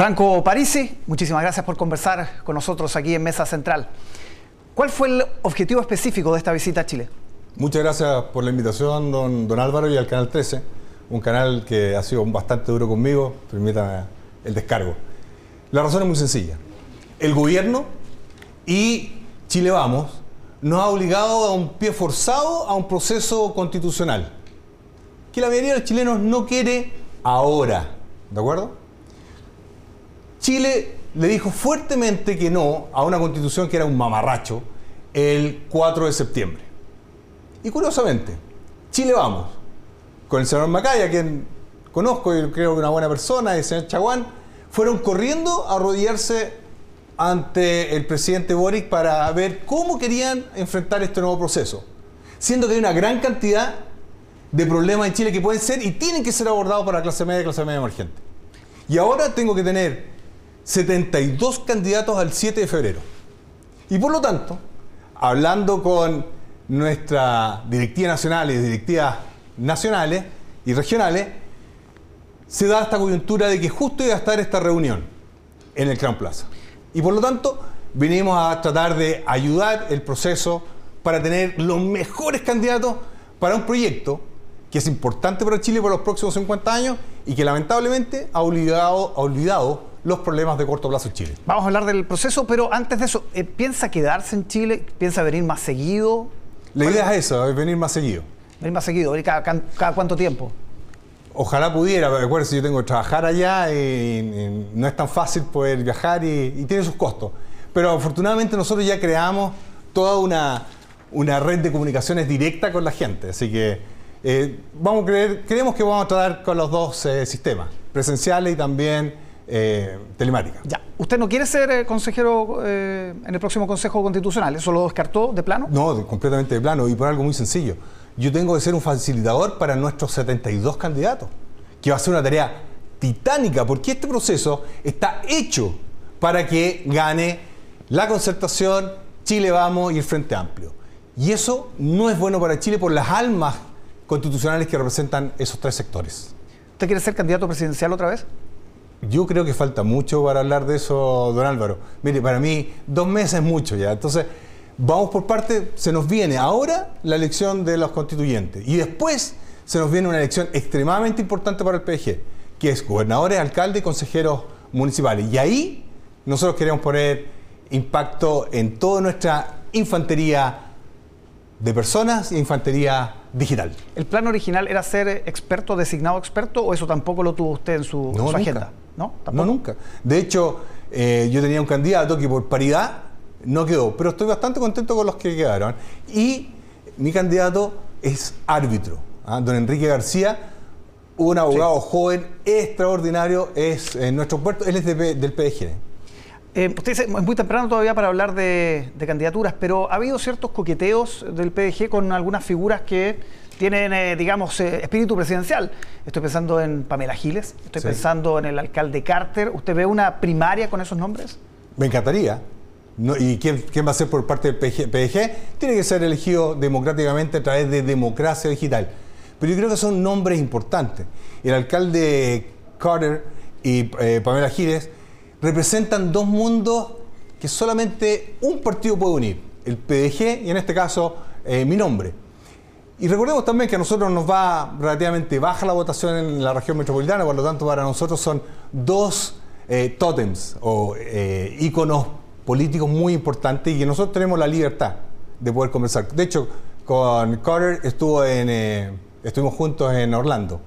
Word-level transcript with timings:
Franco 0.00 0.42
Parisi, 0.42 0.98
muchísimas 1.06 1.42
gracias 1.42 1.66
por 1.66 1.76
conversar 1.76 2.42
con 2.42 2.54
nosotros 2.54 2.96
aquí 2.96 3.14
en 3.14 3.22
Mesa 3.22 3.44
Central. 3.44 3.86
¿Cuál 4.74 4.88
fue 4.88 5.08
el 5.08 5.26
objetivo 5.42 5.82
específico 5.82 6.32
de 6.32 6.38
esta 6.38 6.52
visita 6.52 6.80
a 6.80 6.86
Chile? 6.86 7.10
Muchas 7.56 7.82
gracias 7.82 8.22
por 8.32 8.42
la 8.42 8.48
invitación, 8.48 9.12
don, 9.12 9.46
don 9.46 9.60
Álvaro, 9.60 9.90
y 9.90 9.98
al 9.98 10.06
Canal 10.06 10.30
13, 10.30 10.62
un 11.10 11.20
canal 11.20 11.66
que 11.66 11.96
ha 11.96 12.02
sido 12.02 12.24
bastante 12.24 12.72
duro 12.72 12.88
conmigo, 12.88 13.34
permítame 13.50 14.04
el 14.42 14.54
descargo. 14.54 14.94
La 15.70 15.82
razón 15.82 16.00
es 16.00 16.08
muy 16.08 16.16
sencilla. 16.16 16.56
El 17.18 17.34
gobierno 17.34 17.84
y 18.64 19.12
Chile 19.48 19.70
Vamos 19.70 20.12
nos 20.62 20.80
ha 20.80 20.86
obligado 20.86 21.44
a 21.44 21.52
un 21.52 21.74
pie 21.74 21.92
forzado 21.92 22.66
a 22.66 22.74
un 22.74 22.88
proceso 22.88 23.52
constitucional 23.52 24.32
que 25.30 25.42
la 25.42 25.48
mayoría 25.48 25.74
de 25.74 25.80
los 25.80 25.86
chilenos 25.86 26.18
no 26.20 26.46
quiere 26.46 26.90
ahora, 27.22 27.96
¿de 28.30 28.40
acuerdo? 28.40 28.79
Chile 30.40 30.96
le 31.14 31.28
dijo 31.28 31.50
fuertemente 31.50 32.36
que 32.38 32.50
no 32.50 32.88
a 32.92 33.04
una 33.04 33.18
constitución 33.18 33.68
que 33.68 33.76
era 33.76 33.84
un 33.84 33.96
mamarracho 33.96 34.62
el 35.12 35.66
4 35.68 36.06
de 36.06 36.12
septiembre. 36.12 36.62
Y 37.62 37.70
curiosamente, 37.70 38.32
Chile 38.90 39.12
Vamos, 39.12 39.48
con 40.28 40.40
el 40.40 40.46
señor 40.46 40.68
Macaya, 40.68 41.10
quien 41.10 41.46
conozco 41.92 42.36
y 42.36 42.50
creo 42.50 42.74
que 42.74 42.80
una 42.80 42.88
buena 42.88 43.08
persona, 43.08 43.56
el 43.56 43.64
señor 43.64 43.86
Chaguán, 43.86 44.26
fueron 44.70 44.98
corriendo 44.98 45.66
a 45.68 45.76
arrodillarse 45.76 46.54
ante 47.18 47.94
el 47.94 48.06
presidente 48.06 48.54
Boric 48.54 48.88
para 48.88 49.30
ver 49.32 49.66
cómo 49.66 49.98
querían 49.98 50.46
enfrentar 50.54 51.02
este 51.02 51.20
nuevo 51.20 51.38
proceso. 51.38 51.84
Siendo 52.38 52.66
que 52.66 52.74
hay 52.74 52.78
una 52.78 52.92
gran 52.92 53.20
cantidad 53.20 53.74
de 54.52 54.66
problemas 54.66 55.08
en 55.08 55.14
Chile 55.14 55.32
que 55.32 55.40
pueden 55.40 55.60
ser 55.60 55.84
y 55.84 55.90
tienen 55.90 56.24
que 56.24 56.32
ser 56.32 56.48
abordados 56.48 56.86
para 56.86 56.98
la 56.98 57.02
clase 57.02 57.26
media 57.26 57.42
y 57.42 57.44
clase 57.44 57.64
media 57.64 57.78
emergente. 57.78 58.14
Y 58.88 58.96
ahora 58.96 59.34
tengo 59.34 59.54
que 59.54 59.62
tener 59.62 60.19
72 60.64 61.60
candidatos 61.60 62.16
al 62.18 62.32
7 62.32 62.60
de 62.60 62.66
febrero. 62.66 63.00
Y 63.88 63.98
por 63.98 64.12
lo 64.12 64.20
tanto, 64.20 64.58
hablando 65.14 65.82
con 65.82 66.24
nuestra 66.68 67.64
directiva 67.68 68.08
nacional 68.08 68.50
y 68.50 68.56
directivas 68.56 69.16
nacionales 69.56 70.24
y 70.64 70.72
regionales, 70.72 71.28
se 72.46 72.66
da 72.66 72.82
esta 72.82 72.98
coyuntura 72.98 73.48
de 73.48 73.60
que 73.60 73.68
justo 73.68 74.04
iba 74.04 74.14
a 74.14 74.18
estar 74.18 74.38
esta 74.40 74.60
reunión 74.60 75.04
en 75.74 75.88
el 75.88 75.98
Crown 75.98 76.16
Plaza. 76.16 76.46
Y 76.94 77.02
por 77.02 77.14
lo 77.14 77.20
tanto, 77.20 77.60
venimos 77.94 78.36
a 78.38 78.60
tratar 78.60 78.96
de 78.96 79.22
ayudar 79.26 79.86
el 79.90 80.02
proceso 80.02 80.62
para 81.02 81.22
tener 81.22 81.54
los 81.58 81.80
mejores 81.80 82.42
candidatos 82.42 82.96
para 83.38 83.54
un 83.54 83.62
proyecto 83.62 84.20
que 84.70 84.78
es 84.78 84.86
importante 84.86 85.44
para 85.44 85.60
Chile 85.60 85.80
por 85.80 85.90
los 85.90 86.02
próximos 86.02 86.34
50 86.34 86.72
años 86.72 86.96
y 87.26 87.34
que 87.34 87.44
lamentablemente 87.44 88.30
ha 88.32 88.42
olvidado, 88.42 89.12
ha 89.16 89.20
olvidado 89.20 89.89
los 90.04 90.20
problemas 90.20 90.58
de 90.58 90.66
corto 90.66 90.88
plazo 90.88 91.08
en 91.08 91.14
Chile. 91.14 91.34
Vamos 91.46 91.64
a 91.64 91.66
hablar 91.66 91.84
del 91.84 92.06
proceso, 92.06 92.46
pero 92.46 92.72
antes 92.72 92.98
de 92.98 93.04
eso, 93.04 93.24
eh, 93.34 93.44
¿piensa 93.44 93.90
quedarse 93.90 94.36
en 94.36 94.48
Chile? 94.48 94.84
¿Piensa 94.98 95.22
venir 95.22 95.44
más 95.44 95.60
seguido? 95.60 96.28
La 96.74 96.84
idea 96.84 97.12
es 97.12 97.26
eso, 97.26 97.48
es 97.48 97.54
venir 97.54 97.76
más 97.76 97.92
seguido. 97.92 98.22
Venir 98.60 98.72
más 98.72 98.84
seguido, 98.84 99.12
¿cada, 99.24 99.42
cada 99.42 99.94
cuánto 99.94 100.16
tiempo? 100.16 100.52
Ojalá 101.32 101.72
pudiera, 101.72 102.10
si 102.44 102.56
yo 102.56 102.62
tengo 102.62 102.78
que 102.78 102.84
trabajar 102.84 103.24
allá 103.24 103.72
y, 103.72 104.66
no 104.74 104.86
es 104.86 104.96
tan 104.96 105.08
fácil 105.08 105.44
poder 105.44 105.82
viajar 105.82 106.24
y, 106.24 106.64
tiene 106.66 106.82
sus 106.82 106.96
costos. 106.96 107.32
Pero 107.72 107.90
afortunadamente 107.90 108.56
nosotros 108.56 108.86
ya 108.86 108.98
creamos 108.98 109.52
toda 109.92 110.18
una, 110.18 110.66
una 111.12 111.38
red 111.40 111.60
de 111.60 111.70
comunicaciones 111.70 112.28
directa 112.28 112.72
con 112.72 112.84
la 112.84 112.90
gente, 112.90 113.30
así 113.30 113.50
que 113.50 113.80
eh, 114.22 114.58
vamos 114.74 115.04
a 115.04 115.06
creer, 115.06 115.44
creemos 115.46 115.74
que 115.74 115.82
vamos 115.82 116.04
a 116.04 116.08
tratar 116.08 116.42
con 116.42 116.56
los 116.56 116.70
dos 116.70 117.06
eh, 117.06 117.24
sistemas, 117.24 117.68
presenciales 117.92 118.52
y 118.52 118.56
también 118.56 119.14
eh, 119.50 119.98
telemática. 120.16 120.60
Ya. 120.64 120.80
¿Usted 120.96 121.18
no 121.18 121.28
quiere 121.28 121.46
ser 121.46 121.84
consejero 121.86 122.64
en 122.64 123.24
el 123.26 123.40
próximo 123.40 123.66
Consejo 123.66 124.02
Constitucional? 124.02 124.54
¿Eso 124.54 124.70
lo 124.70 124.84
descartó 124.84 125.32
de 125.32 125.42
plano? 125.42 125.66
No, 125.70 126.06
completamente 126.06 126.54
de 126.54 126.60
plano 126.60 126.86
y 126.88 126.94
por 126.94 127.08
algo 127.08 127.24
muy 127.24 127.32
sencillo. 127.34 127.74
Yo 128.16 128.30
tengo 128.30 128.54
que 128.54 128.60
ser 128.60 128.74
un 128.74 128.80
facilitador 128.80 129.56
para 129.58 129.76
nuestros 129.76 130.12
72 130.12 130.76
candidatos, 130.76 131.28
que 131.80 131.90
va 131.90 131.96
a 131.96 131.98
ser 131.98 132.12
una 132.12 132.22
tarea 132.22 132.62
titánica, 132.98 133.64
porque 133.64 133.92
este 133.92 134.06
proceso 134.06 134.64
está 134.84 135.22
hecho 135.26 135.74
para 136.20 136.46
que 136.46 136.82
gane 136.86 137.40
la 137.88 138.06
concertación, 138.06 138.92
Chile 139.24 139.50
Vamos 139.50 139.92
y 139.92 139.98
el 139.98 140.04
Frente 140.04 140.34
Amplio. 140.34 140.74
Y 141.16 141.32
eso 141.32 141.70
no 141.78 142.10
es 142.10 142.18
bueno 142.18 142.38
para 142.38 142.60
Chile 142.60 142.78
por 142.78 142.92
las 142.92 143.08
almas 143.08 143.56
constitucionales 144.06 144.68
que 144.68 144.76
representan 144.76 145.32
esos 145.38 145.58
tres 145.58 145.74
sectores. 145.74 146.34
¿Usted 146.72 146.86
quiere 146.86 147.00
ser 147.00 147.14
candidato 147.14 147.46
presidencial 147.46 147.92
otra 147.92 148.08
vez? 148.08 148.26
Yo 149.08 149.26
creo 149.26 149.44
que 149.44 149.54
falta 149.54 149.82
mucho 149.82 150.24
para 150.24 150.40
hablar 150.40 150.66
de 150.66 150.76
eso, 150.76 151.32
don 151.34 151.46
Álvaro. 151.46 151.78
Mire, 152.02 152.20
para 152.20 152.38
mí 152.38 152.70
dos 152.86 153.06
meses 153.06 153.34
es 153.34 153.42
mucho 153.42 153.76
ya. 153.76 153.92
Entonces, 153.92 154.26
vamos 154.76 155.10
por 155.10 155.26
parte, 155.26 155.72
se 155.74 155.92
nos 155.92 156.06
viene 156.06 156.36
ahora 156.36 156.94
la 157.02 157.16
elección 157.16 157.64
de 157.64 157.78
los 157.78 157.92
constituyentes 157.92 158.66
y 158.66 158.76
después 158.76 159.36
se 159.64 159.78
nos 159.78 159.90
viene 159.90 160.08
una 160.08 160.18
elección 160.18 160.48
extremadamente 160.52 161.22
importante 161.22 161.64
para 161.64 161.78
el 161.78 161.82
PG, 161.82 162.20
que 162.58 162.70
es 162.70 162.86
gobernadores, 162.86 163.38
alcaldes 163.38 163.80
y 163.80 163.82
consejeros 163.82 164.42
municipales. 164.72 165.32
Y 165.32 165.38
ahí 165.38 165.84
nosotros 166.26 166.56
queremos 166.56 166.80
poner 166.80 167.26
impacto 167.70 168.48
en 168.52 168.78
toda 168.78 169.00
nuestra 169.00 169.62
infantería 169.72 170.70
de 171.58 171.74
personas 171.74 172.32
e 172.32 172.38
infantería 172.38 173.14
digital. 173.32 173.72
¿El 173.94 174.06
plan 174.06 174.26
original 174.26 174.66
era 174.66 174.82
ser 174.82 175.08
experto, 175.26 175.76
designado 175.76 176.18
experto, 176.18 176.64
o 176.64 176.74
eso 176.74 176.86
tampoco 176.86 177.22
lo 177.22 177.34
tuvo 177.34 177.52
usted 177.52 177.76
en 177.76 177.84
su, 177.84 178.12
agenda? 178.34 178.72
¿No? 178.96 179.14
No, 179.32 179.44
nunca. 179.44 179.76
De 180.02 180.18
hecho, 180.18 180.60
eh, 180.90 181.28
yo 181.32 181.40
tenía 181.40 181.60
un 181.60 181.66
candidato 181.66 182.18
que 182.18 182.28
por 182.28 182.48
paridad 182.48 183.02
no 183.44 183.64
quedó, 183.64 183.96
pero 183.96 184.10
estoy 184.10 184.26
bastante 184.26 184.60
contento 184.60 184.94
con 184.94 185.06
los 185.06 185.16
que 185.16 185.36
quedaron. 185.36 185.74
Y 186.12 186.48
mi 186.96 187.12
candidato 187.12 187.72
es 188.02 188.34
árbitro, 188.46 188.98
¿ah? 189.24 189.40
don 189.40 189.56
Enrique 189.56 189.86
García, 189.86 190.50
un 191.16 191.38
abogado 191.38 191.80
joven 191.80 192.26
extraordinario, 192.44 193.50
es 193.54 193.94
en 193.96 194.16
nuestro 194.16 194.38
puerto, 194.38 194.64
él 194.64 194.76
es 194.76 194.84
del 194.84 195.32
PDG. 195.32 195.89
Eh, 196.54 196.66
usted 196.76 196.92
dice, 196.92 197.04
es 197.04 197.08
muy 197.08 197.36
temprano 197.36 197.68
todavía 197.68 197.94
para 197.94 198.08
hablar 198.08 198.34
de, 198.34 198.90
candidaturas, 199.06 199.54
pero 199.58 199.90
ha 199.90 199.94
habido 199.94 200.18
ciertos 200.18 200.50
coqueteos 200.50 201.24
del 201.32 201.52
PDG 201.52 201.88
con 201.88 202.10
algunas 202.10 202.44
figuras 202.44 202.80
que 202.80 203.20
tienen, 203.56 203.92
eh, 203.92 204.16
digamos, 204.16 204.58
eh, 204.58 204.80
espíritu 204.82 205.14
presidencial. 205.14 205.70
Estoy 206.04 206.22
pensando 206.22 206.60
en 206.60 206.82
Pamela 206.82 207.14
Giles, 207.14 207.54
estoy 207.64 207.82
pensando 207.82 208.38
en 208.38 208.46
el 208.46 208.58
alcalde 208.58 209.02
Carter. 209.04 209.52
¿Usted 209.54 209.76
ve 209.76 209.86
una 209.86 210.20
primaria 210.20 210.68
con 210.68 210.80
esos 210.80 210.98
nombres? 210.98 211.38
Me 211.76 211.86
encantaría. 211.86 212.40
¿Y 213.18 213.38
quién, 213.38 213.86
va 213.86 213.92
a 213.92 213.94
ser 213.94 214.08
por 214.08 214.26
parte 214.26 214.52
del 214.52 214.56
PDG? 214.58 215.58
Tiene 215.58 215.74
que 215.76 215.84
ser 215.84 216.02
elegido 216.02 216.54
democráticamente 216.54 217.38
a 217.38 217.42
través 217.42 217.70
de 217.70 217.82
democracia 217.82 218.50
digital. 218.50 218.88
Pero 219.38 219.52
yo 219.52 219.56
creo 219.56 219.70
que 219.70 219.76
son 219.76 220.02
nombres 220.02 220.38
importantes. 220.38 221.06
El 221.44 221.54
alcalde 221.54 222.50
Carter 222.78 223.24
y 223.62 223.84
Pamela 223.84 224.50
Giles 224.50 224.90
representan 225.42 226.12
dos 226.12 226.26
mundos 226.26 226.92
que 227.40 227.48
solamente 227.48 228.36
un 228.42 228.60
partido 228.60 228.98
puede 228.98 229.14
unir, 229.14 229.40
el 229.64 229.76
PDG 229.78 230.42
y 230.44 230.50
en 230.50 230.56
este 230.56 230.74
caso 230.74 231.16
eh, 231.44 231.64
mi 231.64 231.76
nombre. 231.76 232.12
Y 232.98 233.08
recordemos 233.08 233.46
también 233.46 233.68
que 233.68 233.76
a 233.76 233.78
nosotros 233.78 234.10
nos 234.10 234.28
va 234.28 234.76
relativamente 234.78 235.38
baja 235.38 235.64
la 235.64 235.72
votación 235.72 236.16
en 236.16 236.44
la 236.44 236.52
región 236.52 236.76
metropolitana, 236.76 237.24
por 237.24 237.34
lo 237.34 237.42
tanto 237.42 237.64
para 237.66 237.82
nosotros 237.82 238.20
son 238.20 238.42
dos 238.72 239.36
eh, 239.68 239.96
tótems 239.98 240.56
o 240.60 240.94
eh, 240.98 241.56
íconos 241.60 242.06
políticos 242.44 242.90
muy 242.90 243.14
importantes 243.14 243.74
y 243.74 243.78
que 243.78 243.86
nosotros 243.86 244.12
tenemos 244.12 244.38
la 244.38 244.46
libertad 244.46 244.96
de 245.38 245.52
poder 245.52 245.70
conversar. 245.70 246.08
De 246.08 246.24
hecho, 246.24 246.46
con 246.84 247.36
Carter 247.36 247.80
estuvo 247.84 248.22
en, 248.22 248.98
estuvimos 249.24 249.54
juntos 249.54 249.94
en 249.94 250.12
Orlando. 250.12 250.60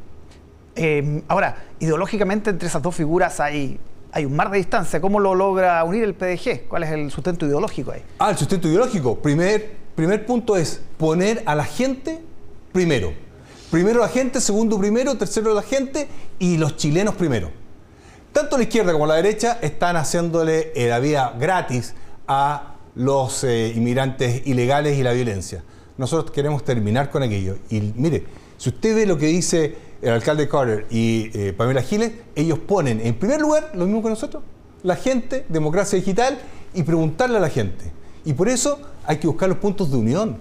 ahora, 1.28 1.66
ideológicamente 1.80 2.50
entre 2.50 2.68
esas 2.68 2.82
dos 2.82 2.96
figuras 2.96 3.40
hay 3.40 3.80
hay 4.14 4.26
un 4.26 4.36
mar 4.36 4.52
de 4.52 4.58
distancia. 4.58 5.02
¿Cómo 5.02 5.20
lo 5.20 5.34
logra 5.34 5.84
unir 5.84 6.04
el 6.04 6.14
PDG? 6.14 6.68
¿Cuál 6.68 6.84
es 6.84 6.92
el 6.92 7.10
sustento 7.10 7.48
ideológico 7.48 7.92
ahí? 7.92 8.04
Ah, 8.20 8.30
el 8.30 8.38
sustento 8.38 8.68
ideológico. 8.68 9.18
Primer, 9.18 9.72
primer 9.96 10.26
punto 10.26 10.56
es 10.56 10.82
poner 10.98 11.42
a 11.48 11.56
la 11.56 11.66
gente 11.66 12.22
primero. 12.72 13.12
Primero 13.72 14.02
la 14.02 14.08
gente, 14.08 14.40
segundo 14.40 14.78
primero, 14.78 15.16
tercero 15.18 15.52
la 15.56 15.64
gente 15.64 16.08
y 16.38 16.58
los 16.58 16.78
chilenos 16.78 17.16
primero. 17.16 17.50
Tanto 18.32 18.56
la 18.56 18.64
izquierda 18.64 18.94
como 18.94 19.08
la 19.08 19.16
derecha 19.16 19.58
están 19.62 19.96
haciéndole 19.96 20.72
eh, 20.76 20.90
la 20.90 21.00
vida 21.00 21.34
gratis 21.40 21.96
a 22.28 22.76
los 22.96 23.44
eh, 23.44 23.74
inmigrantes 23.76 24.46
ilegales 24.46 24.98
y 24.98 25.02
la 25.02 25.14
violencia. 25.14 25.64
Nosotros 25.98 26.32
queremos 26.32 26.64
terminar 26.64 27.10
con 27.10 27.24
aquello. 27.24 27.58
Y 27.72 27.82
mire, 27.96 28.26
si 28.58 28.70
usted 28.70 28.96
ve 28.96 29.06
lo 29.08 29.18
que 29.18 29.26
dice 29.26 29.76
el 30.04 30.12
alcalde 30.12 30.48
Carter 30.48 30.86
y 30.90 31.32
eh, 31.34 31.54
Pamela 31.54 31.82
Giles, 31.82 32.12
ellos 32.36 32.60
ponen 32.60 33.00
en 33.02 33.16
primer 33.16 33.40
lugar 33.40 33.72
lo 33.74 33.86
mismo 33.86 34.04
que 34.04 34.10
nosotros, 34.10 34.44
la 34.84 34.96
gente, 34.96 35.46
democracia 35.50 35.98
digital 35.98 36.38
y 36.74 36.84
preguntarle 36.84 37.38
a 37.38 37.40
la 37.40 37.50
gente. 37.50 37.92
Y 38.26 38.34
por 38.34 38.50
eso 38.50 38.80
hay 39.06 39.18
que 39.18 39.28
buscar 39.28 39.50
los 39.50 39.58
puntos 39.58 39.92
de 39.92 39.98
unión. 39.98 40.38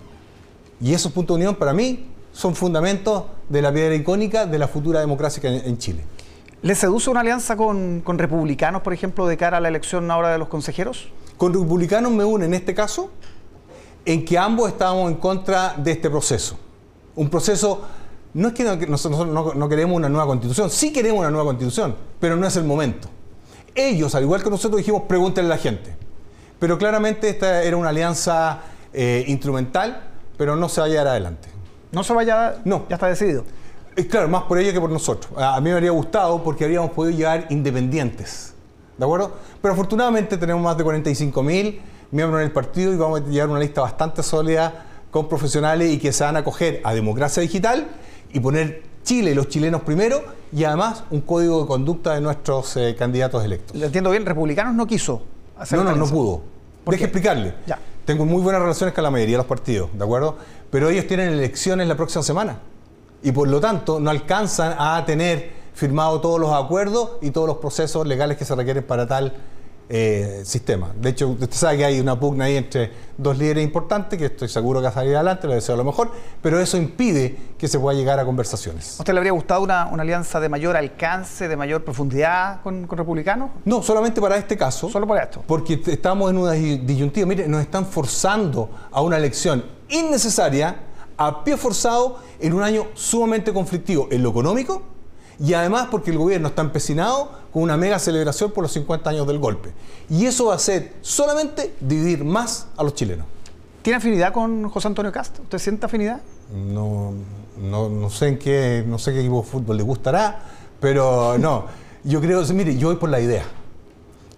Y 0.81 0.95
esos 0.95 1.13
puntos 1.13 1.37
de 1.37 1.43
unión 1.43 1.55
para 1.55 1.73
mí 1.73 2.07
son 2.33 2.55
fundamentos 2.55 3.25
de 3.49 3.63
la 3.63 3.73
piedra 3.73 3.95
icónica 3.95 4.47
de 4.47 4.59
la 4.59 4.67
futura 4.67 5.01
democracia 5.01 5.43
en, 5.49 5.79
Chile. 5.79 6.05
¿Le 6.63 6.75
seduce 6.75 7.11
una 7.11 7.21
alianza 7.21 7.57
con, 7.57 8.01
con 8.01 8.19
republicanos, 8.19 8.83
por 8.83 8.93
ejemplo, 8.93 9.27
de 9.27 9.37
cara 9.37 9.59
a 9.59 9.61
la 9.61 9.69
elección 9.69 10.11
ahora 10.11 10.31
de 10.31 10.39
los 10.39 10.49
consejeros? 10.49 11.09
Con 11.37 11.53
republicanos 11.53 12.11
me 12.13 12.25
une 12.25 12.47
en 12.47 12.55
este 12.55 12.75
caso 12.75 13.11
en 14.05 14.25
que 14.25 14.39
ambos 14.39 14.69
estábamos 14.69 15.11
en 15.11 15.19
contra 15.19 15.75
de 15.77 15.93
este 15.93 16.11
proceso. 16.11 16.59
Un 17.15 17.29
proceso, 17.29 17.83
no 18.35 18.49
es 18.49 18.55
que 18.55 18.65
no- 18.65 18.77
nosotros 18.77 19.27
no, 19.27 19.55
no 19.55 19.69
queremos 19.69 19.97
una 19.97 20.09
nueva 20.09 20.27
constitución, 20.27 20.71
sí 20.71 20.93
queremos 20.93 21.21
una 21.21 21.31
nueva 21.31 21.47
constitución, 21.47 21.95
pero 22.21 22.37
no 22.37 22.47
es 22.47 22.57
el 22.57 22.65
momento. 22.65 23.09
Ellos, 23.75 24.15
al 24.15 24.23
igual 24.25 24.43
que 24.43 24.51
nosotros, 24.51 24.79
dijimos, 24.79 25.03
pregúntenle 25.09 25.53
a 25.53 25.57
la 25.57 25.63
gente. 25.63 25.97
Pero 26.59 26.79
claramente 26.79 27.29
esta 27.29 27.63
era 27.63 27.77
una 27.77 27.89
alianza 27.89 28.61
eh, 28.93 29.25
instrumental, 29.29 30.11
pero 30.37 30.57
no 30.57 30.69
se 30.69 30.81
va 30.81 30.87
a 30.87 30.91
llevar 30.91 31.09
adelante. 31.09 31.49
No 31.91 32.05
se 32.05 32.13
vaya, 32.13 32.57
No. 32.65 32.85
ya 32.89 32.97
está 32.97 33.07
decidido. 33.09 33.45
Es 33.97 34.07
claro, 34.07 34.29
más 34.29 34.45
por 34.45 34.59
ello 34.59 34.73
que 34.73 34.81
por 34.81 34.91
nosotros. 34.91 35.33
A 35.37 35.57
a 35.57 35.61
mí 35.61 35.69
me 35.71 35.73
habría 35.75 35.91
gustado 35.91 36.43
porque 36.43 36.65
habríamos 36.65 36.91
podido 36.93 37.17
llegar 37.17 37.47
independientes. 37.51 38.55
¿De 38.97 39.05
acuerdo? 39.05 39.33
Pero 39.61 39.75
afortunadamente 39.75 40.37
tenemos 40.39 40.63
más 40.63 40.77
de 40.77 40.85
45 40.85 41.43
mil 41.43 41.81
miembros 42.11 42.41
en 42.41 42.47
el 42.47 42.53
partido 42.53 42.93
y 42.93 42.97
vamos 42.97 43.21
a 43.23 43.25
llevar 43.25 43.49
una 43.51 43.59
lista 43.61 43.81
bastante 43.81 44.23
sólida 44.23 44.87
con 45.11 45.29
profesionales 45.29 45.91
y 45.91 45.99
que 45.99 46.13
se 46.13 46.25
van 46.25 46.37
a 46.37 46.41
acoger 46.41 46.81
a 46.85 46.95
democracia 46.95 47.43
digital 47.43 47.87
y 48.33 48.41
poner 48.41 48.83
Chile 49.05 49.33
y 49.33 49.35
los 49.35 49.49
chilenos 49.49 49.83
primero 49.83 50.23
y 50.53 50.65
además 50.65 51.05
un 51.11 51.23
código 51.23 51.63
de 51.63 51.67
conducta 51.67 52.15
de 52.15 52.21
nuestros 52.21 52.77
eh, 52.77 52.95
candidatos 52.99 53.45
electos. 53.45 53.77
Le 53.77 53.87
entiendo 53.87 54.11
bien, 54.11 54.25
republicanos 54.25 54.75
no 54.75 54.87
quiso 54.87 55.23
hacer 55.59 55.79
No, 55.79 55.85
no, 55.85 55.97
no 55.97 56.07
pudo. 56.07 56.43
¿Por 56.85 56.93
Deje 56.93 56.99
qué? 57.01 57.05
explicarle. 57.07 57.55
Ya. 57.67 57.79
Tengo 58.05 58.25
muy 58.25 58.43
buenas 58.43 58.61
relaciones 58.63 58.95
con 58.95 59.05
la 59.05 59.11
mayoría 59.11 59.35
de 59.35 59.39
los 59.39 59.47
partidos, 59.47 59.91
¿de 59.93 60.05
acuerdo? 60.05 60.37
Pero 60.71 60.89
ellos 60.89 61.07
tienen 61.07 61.29
elecciones 61.31 61.87
la 61.87 61.97
próxima 61.97 62.23
semana. 62.23 62.59
Y 63.23 63.31
por 63.33 63.49
lo 63.49 63.61
tanto 63.61 64.01
no 64.01 64.11
alcanzan 64.11 64.75
a 64.79 65.05
tener 65.05 65.53
firmado 65.75 66.21
todos 66.21 66.41
los 66.41 66.53
acuerdos 66.53 67.13
y 67.23 67.31
todos 67.31 67.47
los 67.47 67.59
procesos 67.59 68.07
legales 68.07 68.37
que 68.37 68.45
se 68.45 68.55
requieren 68.55 68.85
para 68.85 69.07
tal 69.07 69.33
eh, 69.95 70.41
sistema. 70.47 70.91
De 70.99 71.11
hecho, 71.11 71.29
usted 71.29 71.51
sabe 71.53 71.77
que 71.77 71.85
hay 71.85 72.01
una 72.01 72.19
pugna 72.19 72.47
ahí 72.47 72.57
entre 72.57 72.91
dos 73.19 73.37
líderes 73.37 73.63
importantes, 73.63 74.19
que 74.19 74.25
estoy 74.25 74.49
seguro 74.49 74.81
que 74.81 74.85
va 74.85 74.89
a 74.89 74.95
salir 74.95 75.15
adelante, 75.15 75.47
le 75.47 75.57
deseo 75.57 75.77
lo 75.77 75.85
mejor, 75.85 76.11
pero 76.41 76.59
eso 76.59 76.79
impide 76.79 77.37
que 77.59 77.69
se 77.69 77.79
pueda 77.79 77.95
llegar 77.97 78.19
a 78.19 78.25
conversaciones. 78.25 78.99
¿A 78.99 79.03
usted 79.03 79.13
le 79.13 79.19
habría 79.19 79.33
gustado 79.33 79.61
una, 79.63 79.87
una 79.89 80.03
alianza 80.03 80.41
de 80.41 80.49
mayor 80.49 80.79
alcance, 80.79 81.47
de 81.47 81.57
mayor 81.57 81.85
profundidad 81.85 82.63
con, 82.63 82.87
con 82.87 82.97
republicanos? 82.97 83.51
No, 83.67 83.83
solamente 83.83 84.19
para 84.19 84.39
este 84.39 84.57
caso. 84.57 84.89
Solo 84.89 85.07
por 85.07 85.19
esto. 85.19 85.45
Porque 85.47 85.79
estamos 85.87 86.31
en 86.31 86.39
una 86.39 86.53
di- 86.53 86.79
disyuntiva. 86.79 87.27
Mire, 87.27 87.47
nos 87.47 87.61
están 87.61 87.85
forzando 87.85 88.71
a 88.91 89.03
una 89.03 89.19
elección 89.19 89.63
innecesaria, 89.91 90.75
a 91.19 91.45
pie 91.45 91.59
forzado, 91.59 92.19
en 92.41 92.55
un 92.55 92.63
año 92.63 92.87
sumamente 92.95 93.53
conflictivo 93.53 94.09
en 94.11 94.23
lo 94.23 94.31
económico 94.31 94.83
y 95.39 95.55
además 95.55 95.89
porque 95.91 96.11
el 96.11 96.19
gobierno 96.19 96.49
está 96.49 96.63
empecinado 96.63 97.42
con 97.53 97.63
una 97.63 97.77
mega 97.77 97.99
celebración 97.99 98.51
por 98.51 98.63
los 98.63 98.73
50 98.73 99.11
años 99.11 99.27
del 99.27 99.39
golpe. 99.39 99.73
Y 100.09 100.27
eso 100.27 100.47
va 100.47 100.55
a 100.55 100.59
ser 100.59 100.95
solamente 101.03 101.75
dividir 101.81 102.25
más 102.25 102.67
a 102.77 102.83
los 102.83 102.95
chilenos. 102.95 103.27
¿Tiene 103.83 103.97
afinidad 103.97 104.33
con 104.33 104.69
José 104.69 104.89
Antonio 104.89 105.13
Cast? 105.13 105.41
¿Usted 105.41 105.59
siente 105.59 105.87
afinidad? 105.87 106.21
No, 106.55 107.13
no, 107.61 107.89
no 107.89 108.11
sé 108.11 108.29
en 108.29 108.39
qué, 108.39 108.85
no 108.87 108.99
sé 108.99 109.13
qué 109.13 109.21
equipo 109.21 109.43
de 109.43 109.49
fútbol 109.49 109.77
le 109.77 109.83
gustará, 109.83 110.43
pero 110.81 111.37
no. 111.39 111.67
Yo 112.05 112.21
creo, 112.21 112.43
mire, 112.55 112.77
yo 112.77 112.89
voy 112.89 112.97
por 112.97 113.09
la 113.09 113.21
idea. 113.21 113.45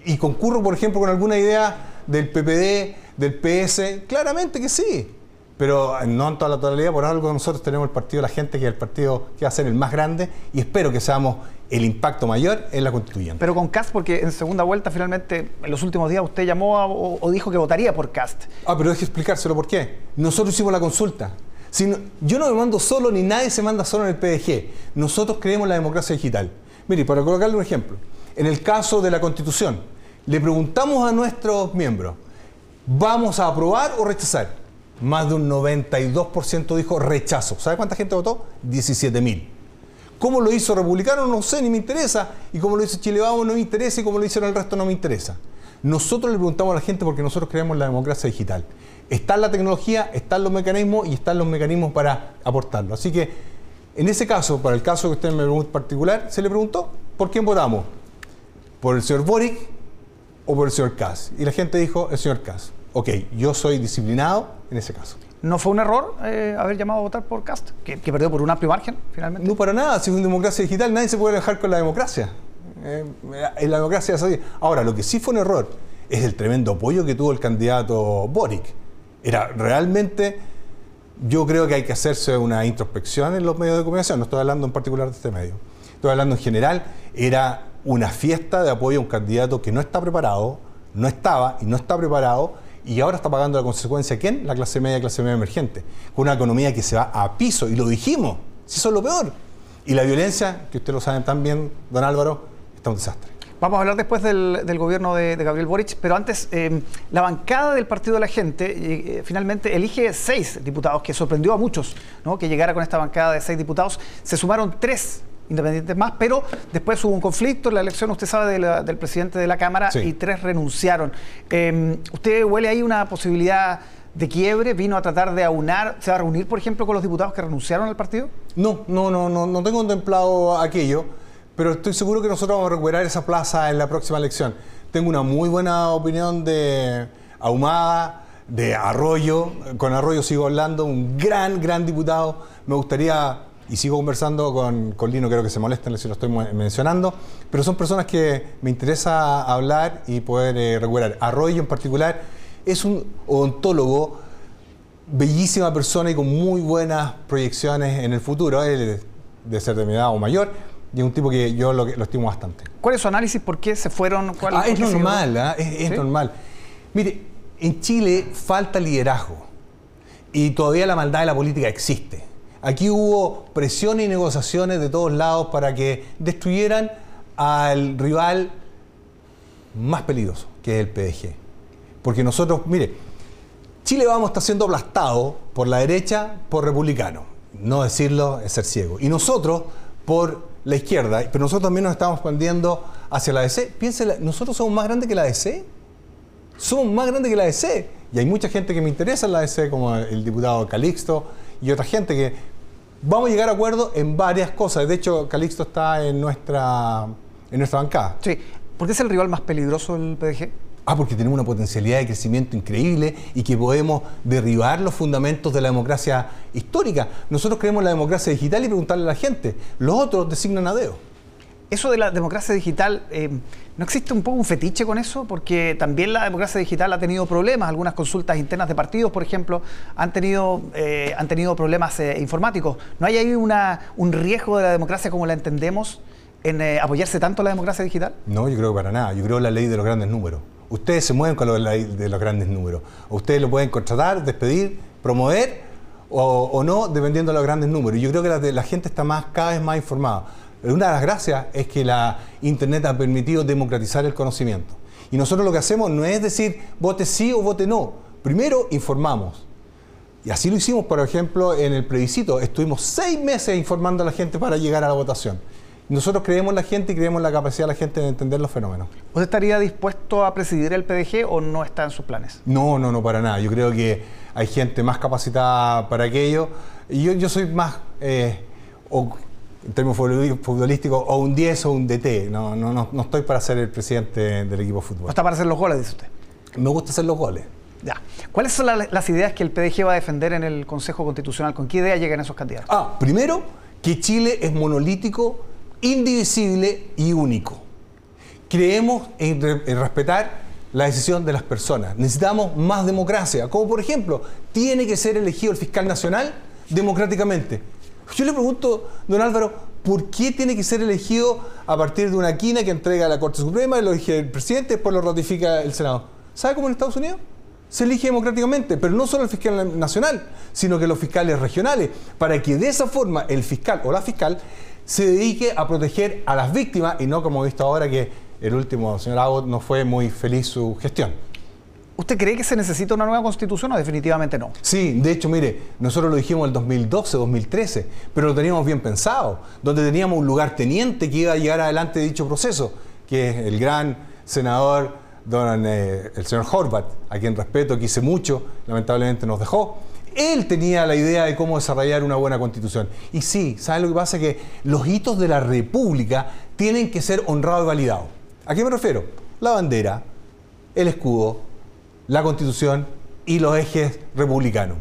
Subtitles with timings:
[0.05, 5.11] Y concurro, por ejemplo, con alguna idea del PPD, del PS, claramente que sí.
[5.56, 8.58] Pero no en toda la totalidad, por algo nosotros tenemos el partido de la gente,
[8.58, 11.37] que es el partido que va a ser el más grande, y espero que seamos
[11.76, 13.38] el impacto mayor en la constituyente.
[13.41, 16.87] Pero con Cast, porque en segunda vuelta finalmente, en los últimos días usted llamó a-
[16.87, 18.44] o, o dijo que votaría por Cast.
[18.67, 19.99] Ah, pero deje explicárselo por qué.
[20.17, 21.32] Nosotros hicimos la consulta.
[21.71, 24.71] Si no- yo no me mando solo, ni nadie se manda solo en el PDG.
[24.94, 26.50] Nosotros creemos en la democracia digital.
[26.87, 27.97] Mire, para colocarle un ejemplo.
[28.37, 29.81] En el caso de la Constitución,
[30.26, 32.15] le preguntamos a nuestros miembros,
[32.87, 34.62] ¿vamos a aprobar o rechazar?
[35.00, 37.56] Más de un 92% dijo rechazo.
[37.59, 38.47] ¿Sabe cuánta gente votó?
[38.62, 39.49] 17 mil.
[40.25, 41.26] ¿Cómo lo hizo Republicano?
[41.26, 42.31] No sé, ni me interesa.
[42.50, 44.00] Y cómo lo hizo Chile Vamos no me interesa.
[44.00, 45.37] Y cómo lo hicieron el resto no me interesa.
[45.82, 48.65] Nosotros le preguntamos a la gente porque nosotros creemos la democracia digital.
[49.11, 52.94] Está la tecnología, están los mecanismos y están los mecanismos para aportarlo.
[52.94, 53.35] Así que,
[53.97, 56.88] en ese caso, para el caso que usted me preguntó en particular, se le preguntó,
[57.19, 57.85] ¿por quién votamos?
[58.81, 59.59] ¿Por el señor Boric
[60.47, 61.32] o por el señor Kass?
[61.38, 62.73] Y la gente dijo, el señor Kass.
[62.94, 65.17] Ok, yo soy disciplinado en ese caso.
[65.44, 67.73] ¿No fue un error eh, haber llamado a votar por Cast?
[67.85, 69.46] Que, perdió por un amplio margen, finalmente.
[69.46, 72.31] No para nada, si es una democracia digital, nadie se puede alejar con la democracia.
[72.82, 73.05] Eh,
[73.58, 74.41] en la democracia es así.
[74.61, 75.69] Ahora, lo que sí fue un error
[76.08, 78.62] es el tremendo apoyo que tuvo el candidato Boric.
[79.23, 80.38] Era realmente,
[81.29, 84.40] yo creo que hay que hacerse una introspección en los medios de comunicación, no estoy
[84.40, 85.56] hablando en particular de este medio,
[85.94, 90.00] estoy hablando en general, era una fiesta de apoyo a un candidato que no está
[90.00, 90.58] preparado,
[90.94, 92.55] no estaba y no está preparado,
[92.87, 94.47] y ahora está pagando la consecuencia, ¿quién?
[94.47, 95.83] La clase media, clase media emergente,
[96.15, 99.03] con una economía que se va a piso, y lo dijimos, si eso es lo
[99.03, 99.33] peor.
[99.87, 102.47] Y la violencia, que ustedes lo saben tan bien, don Álvaro,
[102.77, 103.35] está un desastre.
[103.61, 107.87] Vamos a hablar después del, gobierno de, Gabriel Boric, pero antes, eh, la bancada del
[107.87, 108.75] Partido de la Gente
[109.19, 112.38] eh, finalmente elige seis diputados, que sorprendió a muchos ¿no?
[112.38, 113.99] que llegara con esta bancada de seis diputados.
[114.23, 118.53] Se sumaron tres independientes más, pero después hubo un conflicto en la elección, usted sabe,
[118.53, 119.99] de la- del presidente de la Cámara Sí.
[120.01, 121.13] y tres renunciaron.
[121.51, 123.81] Eh, ¿Usted huele ahí una posibilidad
[124.15, 124.75] de quiebre?
[124.75, 125.97] ¿Vino a tratar de aunar?
[126.01, 128.29] ¿Se va a reunir, por ejemplo, con los diputados que renunciaron al partido?
[128.57, 131.05] No, no, no, no, no tengo contemplado aquello,
[131.57, 134.55] pero estoy seguro que nosotros vamos a recuperar esa plaza en la próxima elección.
[134.93, 137.07] Tengo una muy buena opinión de
[137.41, 142.47] Ahumada, de Arroyo, con Arroyo sigo hablando, un gran, gran diputado.
[142.67, 146.28] Me gustaría, y sigo conversando con, con Lino, creo que se molesten si lo estoy
[146.28, 147.14] mencionando,
[147.50, 151.16] pero son personas que me interesa hablar y poder eh, recuperar.
[151.21, 152.21] Arroyo en particular
[152.66, 154.18] es un odontólogo
[155.06, 158.62] bellísima persona y con muy buenas proyecciones en el futuro.
[158.62, 159.00] Él
[159.44, 160.50] de ser de mi edad o mayor
[160.94, 162.64] y es un tipo que yo lo, lo estimo bastante.
[162.80, 163.40] ¿Cuál es su análisis?
[163.40, 164.35] ¿Por qué se fueron?
[164.35, 165.54] ¿Cuál- Ah, es normal, ¿ah?
[165.59, 165.97] es, es ¿Sí?
[165.97, 166.33] normal.
[166.94, 167.23] Mire,
[167.61, 169.37] en Chile falta liderazgo
[170.33, 172.25] y todavía la maldad de la política existe.
[172.64, 176.90] Aquí hubo presiones y negociaciones de todos lados para que destruyeran
[177.37, 178.50] al rival
[179.78, 181.35] más peligroso, que es el PDG.
[182.00, 182.94] Porque nosotros, mire,
[183.85, 187.25] Chile vamos está siendo aplastado por la derecha, por republicano.
[187.52, 188.97] No decirlo es ser ciego.
[188.99, 189.64] Y nosotros
[190.06, 193.75] por la izquierda, pero nosotros también nos estamos expandiendo hacia la DC.
[193.78, 195.66] Piénsela, nosotros somos más grandes que la DC.
[196.56, 197.90] Somos más grandes que la DC.
[198.11, 201.25] Y hay mucha gente que me interesa en la DC, como el diputado Calixto
[201.61, 202.53] y otra gente que
[203.03, 204.89] vamos a llegar a acuerdo en varias cosas.
[204.89, 207.07] De hecho, Calixto está en nuestra,
[207.51, 208.17] en nuestra bancada.
[208.21, 208.39] Sí.
[208.77, 210.51] ¿Por qué es el rival más peligroso del PDG?
[210.87, 215.61] Ah, porque tenemos una potencialidad de crecimiento increíble y que podemos derribar los fundamentos de
[215.63, 217.09] la democracia histórica.
[217.31, 219.55] Nosotros creemos la democracia digital y preguntarle a la gente.
[219.79, 221.13] Los otros designan a Deo.
[221.71, 223.30] Eso de la democracia digital, eh,
[223.76, 225.25] ¿no existe un poco un fetiche con eso?
[225.25, 227.68] Porque también la democracia digital ha tenido problemas.
[227.68, 229.62] Algunas consultas internas de partidos, por ejemplo,
[229.97, 232.76] han tenido, eh, han tenido problemas eh, informáticos.
[232.99, 236.00] ¿No hay ahí una, un riesgo de la democracia como la entendemos
[236.42, 238.14] en apoyarse tanto a la democracia digital?
[238.26, 239.14] No, yo creo que para nada.
[239.14, 240.40] Yo creo la ley de los grandes números.
[240.68, 242.83] Ustedes se mueven con la ley de los grandes números.
[243.09, 245.62] Ustedes lo pueden contratar, despedir, promover
[246.11, 248.00] o, no, dependiendo de los grandes números.
[248.00, 250.26] Yo creo que la, la gente está más, cada vez más informada.
[250.73, 254.75] Una de las gracias es que la Internet ha permitido democratizar el conocimiento.
[255.11, 257.92] Y nosotros lo que hacemos no es decir vote sí o vote no.
[258.23, 259.47] Primero informamos.
[260.25, 262.40] Y así lo hicimos, por ejemplo, en el plebiscito.
[262.40, 265.38] Estuvimos seis meses informando a la gente para llegar a la votación.
[265.87, 268.40] Nosotros creemos en la gente y creemos en la capacidad de la gente de entender
[268.40, 268.88] los fenómenos.
[269.09, 272.40] ¿Usted estaría dispuesto a presidir el PDG o no está en sus planes?
[272.47, 273.38] No, no, no, para nada.
[273.38, 274.02] Yo creo que
[274.35, 276.49] hay gente más capacitada para aquello.
[276.88, 278.40] Y yo, yo soy más, eh,
[279.66, 282.30] en términos futbolísticos, o un 10 o un DT.
[282.30, 285.04] No, no, no, estoy para ser el presidente del equipo de fútbol.
[285.04, 286.06] ¿No está para hacer los goles, dice usted?
[286.56, 287.44] Me gusta hacer los goles.
[287.83, 288.00] Ya.
[288.33, 291.54] ¿Cuáles son las ideas que el PDG va a defender en el Consejo Constitucional?
[291.54, 292.68] ¿Con qué idea llegan esos candidatos?
[292.71, 293.42] Ah, primero,
[293.83, 295.44] que Chile es monolítico
[295.83, 297.61] indivisible y único.
[298.49, 301.97] Creemos en, respetar la decisión de las personas.
[301.97, 306.35] Necesitamos más democracia, como por ejemplo, tiene que ser elegido el fiscal nacional
[306.71, 307.61] democráticamente.
[308.14, 312.37] Yo le pregunto, don Álvaro, ¿por qué tiene que ser elegido a partir de una
[312.37, 316.04] quina que entrega la Corte Suprema, lo elige el presidente, después lo ratifica el Senado?
[316.34, 317.18] ¿Sabe cómo en Estados Unidos?
[317.68, 322.40] Se elige democráticamente, pero no solo el fiscal nacional, sino que los fiscales regionales, para
[322.40, 324.38] que de esa forma el fiscal o la fiscal
[324.84, 328.54] se dedique a proteger a las víctimas y no como he visto ahora que el
[328.54, 331.12] último señor Abbott no fue muy feliz su gestión.
[331.97, 334.51] ¿Usted cree que se necesita una nueva constitución o definitivamente no?
[334.61, 338.81] Sí, de hecho, mire, nosotros lo dijimos en el 2012, 2013, pero lo teníamos bien
[338.81, 342.75] pensado, donde teníamos un lugar teniente que iba a llegar adelante de dicho proceso,
[343.07, 348.43] que es el gran senador, don, eh, el señor Horvat, a quien respeto, quise mucho,
[348.67, 349.79] lamentablemente nos dejó.
[350.17, 352.89] Él tenía la idea de cómo desarrollar una buena constitución.
[353.13, 354.19] Y sí, ¿sabe lo que pasa?
[354.19, 358.07] Que los hitos de la República tienen que ser honrados y validados.
[358.47, 359.05] ¿A qué me refiero?
[359.41, 360.03] La bandera,
[360.75, 361.53] el escudo,
[362.06, 362.87] la constitución
[363.26, 364.78] y los ejes republicanos.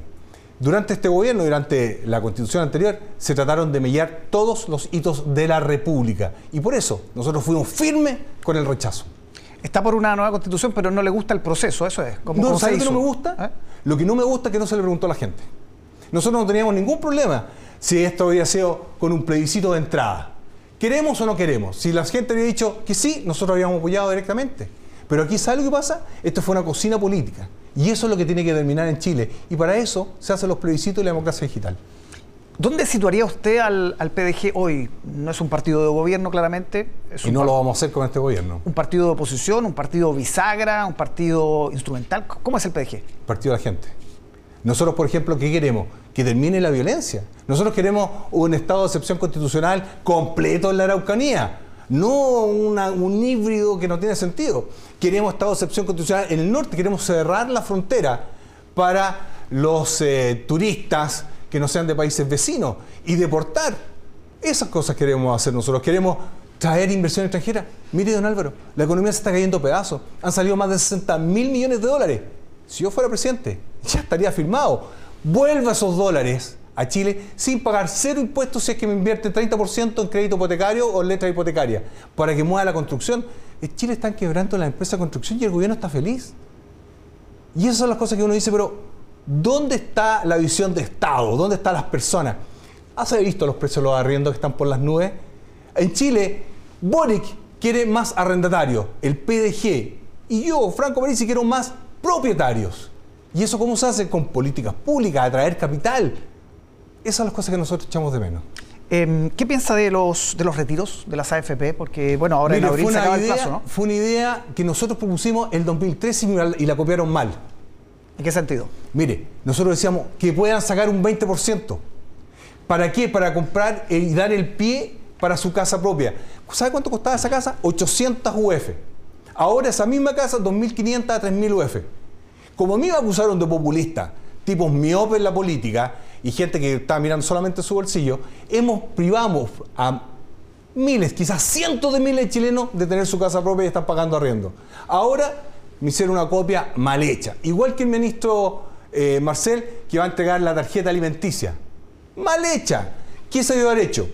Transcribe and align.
Durante 0.59 0.93
este 0.93 1.09
gobierno, 1.09 1.43
durante 1.43 2.03
la 2.05 2.21
constitución 2.21 2.63
anterior, 2.63 2.97
se 3.17 3.35
trataron 3.35 3.71
de 3.71 3.79
mellar 3.79 4.23
todos 4.29 4.69
los 4.69 4.87
hitos 4.91 5.33
de 5.33 5.47
la 5.47 5.59
República. 5.59 6.33
Y 6.51 6.59
por 6.59 6.73
eso 6.73 7.01
nosotros 7.15 7.43
fuimos 7.43 7.67
firmes 7.67 8.17
con 8.43 8.55
el 8.55 8.65
rechazo. 8.65 9.05
Está 9.61 9.81
por 9.81 9.95
una 9.95 10.15
nueva 10.15 10.31
constitución, 10.31 10.71
pero 10.73 10.91
no 10.91 11.01
le 11.01 11.09
gusta 11.09 11.33
el 11.33 11.41
proceso, 11.41 11.87
eso 11.87 12.05
es. 12.05 12.19
¿Cómo, 12.23 12.41
no, 12.41 12.59
¿sabes 12.59 12.83
no 12.83 12.91
me 12.91 12.97
gusta? 12.97 13.35
¿Eh? 13.39 13.49
Lo 13.85 13.97
que 13.97 14.05
no 14.05 14.15
me 14.15 14.23
gusta 14.23 14.49
es 14.49 14.53
que 14.53 14.59
no 14.59 14.67
se 14.67 14.75
le 14.75 14.81
preguntó 14.81 15.07
a 15.07 15.09
la 15.09 15.15
gente. 15.15 15.43
Nosotros 16.11 16.41
no 16.41 16.47
teníamos 16.47 16.73
ningún 16.73 16.99
problema 16.99 17.47
si 17.79 18.03
esto 18.03 18.27
había 18.27 18.45
sido 18.45 18.85
con 18.99 19.11
un 19.11 19.23
plebiscito 19.23 19.71
de 19.71 19.79
entrada. 19.79 20.33
¿Queremos 20.79 21.19
o 21.21 21.25
no 21.25 21.35
queremos? 21.35 21.77
Si 21.77 21.91
la 21.91 22.05
gente 22.05 22.33
había 22.33 22.45
dicho 22.45 22.83
que 22.85 22.93
sí, 22.93 23.23
nosotros 23.25 23.55
habíamos 23.55 23.79
apoyado 23.79 24.09
directamente. 24.09 24.69
Pero 25.13 25.25
aquí, 25.25 25.37
¿sabe 25.37 25.57
lo 25.57 25.63
que 25.65 25.69
pasa? 25.69 26.07
Esto 26.23 26.41
fue 26.41 26.53
una 26.53 26.65
cocina 26.65 26.99
política. 26.99 27.47
Y 27.75 27.91
eso 27.91 28.07
es 28.07 28.09
lo 28.09 28.17
que 28.17 28.25
tiene 28.25 28.43
que 28.43 28.51
terminar 28.51 28.87
en 28.87 28.97
Chile. 28.97 29.29
Y 29.47 29.55
para 29.55 29.75
eso 29.75 30.13
se 30.17 30.33
hacen 30.33 30.49
los 30.49 30.57
plebiscitos 30.57 31.03
y 31.03 31.05
la 31.05 31.11
democracia 31.11 31.47
digital. 31.47 31.77
¿Dónde 32.57 32.83
situaría 32.87 33.23
usted 33.23 33.59
al, 33.59 33.93
PDG 33.95 34.53
hoy? 34.55 34.89
No 35.03 35.29
es 35.29 35.39
un 35.39 35.49
partido 35.49 35.83
de 35.83 35.89
gobierno, 35.89 36.31
claramente. 36.31 36.89
y 37.23 37.29
no 37.29 37.43
lo 37.43 37.53
vamos 37.53 37.77
a 37.77 37.77
hacer 37.77 37.91
con 37.91 38.07
este 38.07 38.17
gobierno. 38.17 38.61
¿Un 38.65 38.73
partido 38.73 39.05
de 39.05 39.11
oposición, 39.11 39.67
un 39.67 39.73
partido 39.73 40.11
bisagra, 40.13 40.83
un 40.87 40.93
partido 40.93 41.69
instrumental? 41.71 42.25
¿Cómo 42.25 42.57
es 42.57 42.65
el 42.65 42.71
PDG? 42.71 43.03
Partido 43.27 43.53
de 43.53 43.59
la 43.59 43.63
gente. 43.63 43.89
Nosotros, 44.63 44.95
por 44.95 45.05
ejemplo, 45.05 45.37
¿qué 45.37 45.51
queremos? 45.51 45.85
Que 46.15 46.23
termine 46.23 46.59
la 46.59 46.71
violencia. 46.71 47.23
Nosotros 47.47 47.75
queremos 47.75 48.09
un 48.31 48.55
estado 48.55 48.79
de 48.79 48.87
excepción 48.87 49.19
constitucional 49.19 49.99
completo 50.03 50.71
en 50.71 50.77
la 50.77 50.85
Araucanía, 50.85 51.59
no 51.89 52.45
un 52.45 53.23
híbrido 53.23 53.79
que 53.79 53.87
no 53.87 53.99
tiene 53.99 54.15
sentido. 54.15 54.69
Queremos 54.99 55.33
estado 55.33 55.51
de 55.51 55.55
excepción 55.55 55.85
constitucional 55.85 56.27
en 56.29 56.39
el 56.39 56.51
norte, 56.51 56.77
queremos 56.77 57.03
cerrar 57.03 57.49
la 57.49 57.61
frontera 57.61 58.29
para 58.73 59.45
los 59.49 60.01
eh, 60.01 60.45
turistas 60.47 61.25
que 61.49 61.59
no 61.59 61.67
sean 61.67 61.85
de 61.85 61.95
países 61.95 62.27
vecinos 62.27 62.77
y 63.05 63.15
deportar. 63.15 63.75
Esas 64.41 64.69
cosas 64.69 64.95
queremos 64.95 65.35
hacer 65.35 65.53
nosotros. 65.53 65.81
Queremos 65.83 66.17
traer 66.57 66.91
inversión 66.91 67.25
extranjera. 67.25 67.65
Mire, 67.91 68.13
don 68.13 68.25
Álvaro, 68.25 68.53
la 68.75 68.83
economía 68.85 69.11
se 69.11 69.19
está 69.19 69.31
cayendo 69.31 69.61
pedazos. 69.61 70.01
Han 70.21 70.31
salido 70.31 70.55
más 70.55 70.69
de 70.69 70.79
60 70.79 71.17
mil 71.19 71.49
millones 71.49 71.81
de 71.81 71.87
dólares. 71.87 72.21
Si 72.67 72.83
yo 72.83 72.89
fuera 72.89 73.09
presidente, 73.09 73.59
ya 73.85 73.99
estaría 73.99 74.31
firmado. 74.31 74.89
Vuelva 75.23 75.73
esos 75.73 75.95
dólares 75.95 76.57
a 76.75 76.87
Chile 76.87 77.29
sin 77.35 77.61
pagar 77.61 77.87
cero 77.87 78.19
impuestos 78.19 78.63
si 78.63 78.71
es 78.71 78.77
que 78.77 78.87
me 78.87 78.93
invierte 78.93 79.31
30% 79.31 80.01
en 80.01 80.07
crédito 80.07 80.35
hipotecario 80.35 80.87
o 80.87 81.01
en 81.01 81.07
letra 81.07 81.29
hipotecaria 81.29 81.83
para 82.15 82.35
que 82.35 82.43
mueva 82.43 82.65
la 82.65 82.73
construcción. 82.73 83.25
En 83.61 83.75
Chile 83.75 83.93
están 83.93 84.13
quebrando 84.13 84.57
la 84.57 84.65
empresa 84.65 84.95
de 84.95 84.99
construcción 84.99 85.39
y 85.39 85.45
el 85.45 85.51
gobierno 85.51 85.75
está 85.75 85.89
feliz. 85.89 86.33
Y 87.55 87.65
esas 87.65 87.77
son 87.77 87.89
las 87.89 87.97
cosas 87.97 88.17
que 88.17 88.23
uno 88.23 88.33
dice, 88.33 88.51
pero 88.51 88.93
¿Dónde 89.25 89.75
está 89.75 90.25
la 90.25 90.37
visión 90.37 90.73
de 90.73 90.81
Estado? 90.81 91.37
¿Dónde 91.37 91.55
están 91.55 91.73
las 91.73 91.83
personas? 91.83 92.35
¿Has 92.95 93.17
visto 93.19 93.45
los 93.45 93.55
precios 93.55 93.81
de 93.83 93.89
los 93.89 93.97
arriendos 93.97 94.33
que 94.33 94.37
están 94.37 94.53
por 94.53 94.67
las 94.67 94.79
nubes? 94.79 95.13
En 95.75 95.93
Chile, 95.93 96.43
Boric 96.81 97.23
quiere 97.59 97.85
más 97.85 98.13
arrendatarios, 98.17 98.85
el 99.01 99.17
PDG. 99.17 99.97
Y 100.27 100.43
yo, 100.43 100.69
Franco 100.71 100.99
Parisi, 100.99 101.25
quiero 101.25 101.43
más 101.43 101.73
propietarios. 102.01 102.91
¿Y 103.33 103.43
eso 103.43 103.57
cómo 103.57 103.77
se 103.77 103.85
hace? 103.85 104.09
Con 104.09 104.27
políticas 104.27 104.73
públicas, 104.73 105.23
atraer 105.25 105.57
capital. 105.57 106.13
Esas 107.03 107.15
son 107.15 107.25
las 107.27 107.33
cosas 107.33 107.51
que 107.51 107.57
nosotros 107.57 107.87
echamos 107.87 108.13
de 108.13 108.19
menos. 108.19 108.43
Em, 108.89 109.29
¿Qué 109.31 109.45
piensa 109.45 109.75
de 109.75 109.91
los, 109.91 110.35
de 110.37 110.43
los 110.43 110.55
retiros 110.55 111.03
de 111.07 111.17
las 111.17 111.31
AFP? 111.31 111.73
Porque, 111.73 112.15
bueno, 112.15 112.35
ahora 112.35 112.57
en 112.57 112.65
abril 112.65 112.89
se 112.91 112.99
acaba 112.99 113.15
el 113.15 113.25
plazo, 113.25 113.49
¿no? 113.49 113.61
Fue 113.65 113.85
una 113.85 113.93
idea 113.93 114.45
que 114.55 114.63
nosotros 114.63 114.97
propusimos 114.97 115.49
el 115.51 115.65
2013 115.65 116.55
y 116.59 116.65
la 116.65 116.75
copiaron 116.75 117.09
mal. 117.09 117.33
¿En 118.17 118.23
qué 118.23 118.31
sentido? 118.31 118.67
Mire, 118.93 119.27
nosotros 119.43 119.75
decíamos 119.75 120.03
que 120.19 120.31
puedan 120.31 120.61
sacar 120.61 120.89
un 120.89 121.03
20%. 121.03 121.77
¿Para 122.67 122.91
qué? 122.91 123.09
Para 123.09 123.33
comprar 123.33 123.85
y 123.89 124.13
dar 124.13 124.31
el 124.31 124.47
pie 124.55 124.97
para 125.19 125.35
su 125.35 125.51
casa 125.51 125.81
propia. 125.81 126.13
¿Sabe 126.51 126.71
cuánto 126.71 126.89
costaba 126.89 127.15
esa 127.15 127.29
casa? 127.29 127.55
800 127.63 128.33
UF. 128.35 128.69
Ahora 129.33 129.69
esa 129.69 129.85
misma 129.85 130.13
casa, 130.13 130.37
2.500 130.37 131.09
a 131.09 131.21
3.000 131.21 131.65
UF. 131.65 131.77
Como 132.55 132.75
a 132.75 132.77
mí 132.77 132.87
me 132.87 132.93
acusaron 132.93 133.39
de 133.39 133.47
populista, 133.47 134.13
tipos 134.43 134.71
miopes 134.71 135.17
en 135.17 135.23
la 135.23 135.33
política 135.33 135.95
y 136.23 136.31
gente 136.31 136.59
que 136.59 136.75
estaba 136.75 136.99
mirando 136.99 137.25
solamente 137.25 137.61
su 137.61 137.75
bolsillo, 137.75 138.19
hemos 138.49 138.83
privamos 138.95 139.49
a 139.75 140.03
miles, 140.75 141.13
quizás 141.13 141.43
cientos 141.43 141.93
de 141.93 141.99
miles 141.99 142.25
de 142.25 142.29
chilenos 142.29 142.69
de 142.73 142.87
tener 142.87 143.05
su 143.05 143.19
casa 143.19 143.43
propia 143.43 143.65
y 143.65 143.67
están 143.67 143.85
pagando 143.85 144.17
arriendo. 144.17 144.53
Ahora 144.87 145.43
me 145.81 145.89
hicieron 145.89 146.15
una 146.15 146.29
copia 146.29 146.71
mal 146.75 147.03
hecha. 147.03 147.35
Igual 147.43 147.75
que 147.75 147.83
el 147.83 147.89
ministro 147.89 148.63
eh, 148.91 149.19
Marcel, 149.21 149.65
que 149.89 149.97
va 149.97 150.05
a 150.05 150.07
entregar 150.07 150.39
la 150.41 150.55
tarjeta 150.55 150.89
alimenticia. 150.89 151.55
Mal 152.15 152.45
hecha. 152.45 152.91
¿Qué 153.29 153.43
se 153.43 153.55
debe 153.55 153.69
haber 153.71 153.85
hecho? 153.85 154.07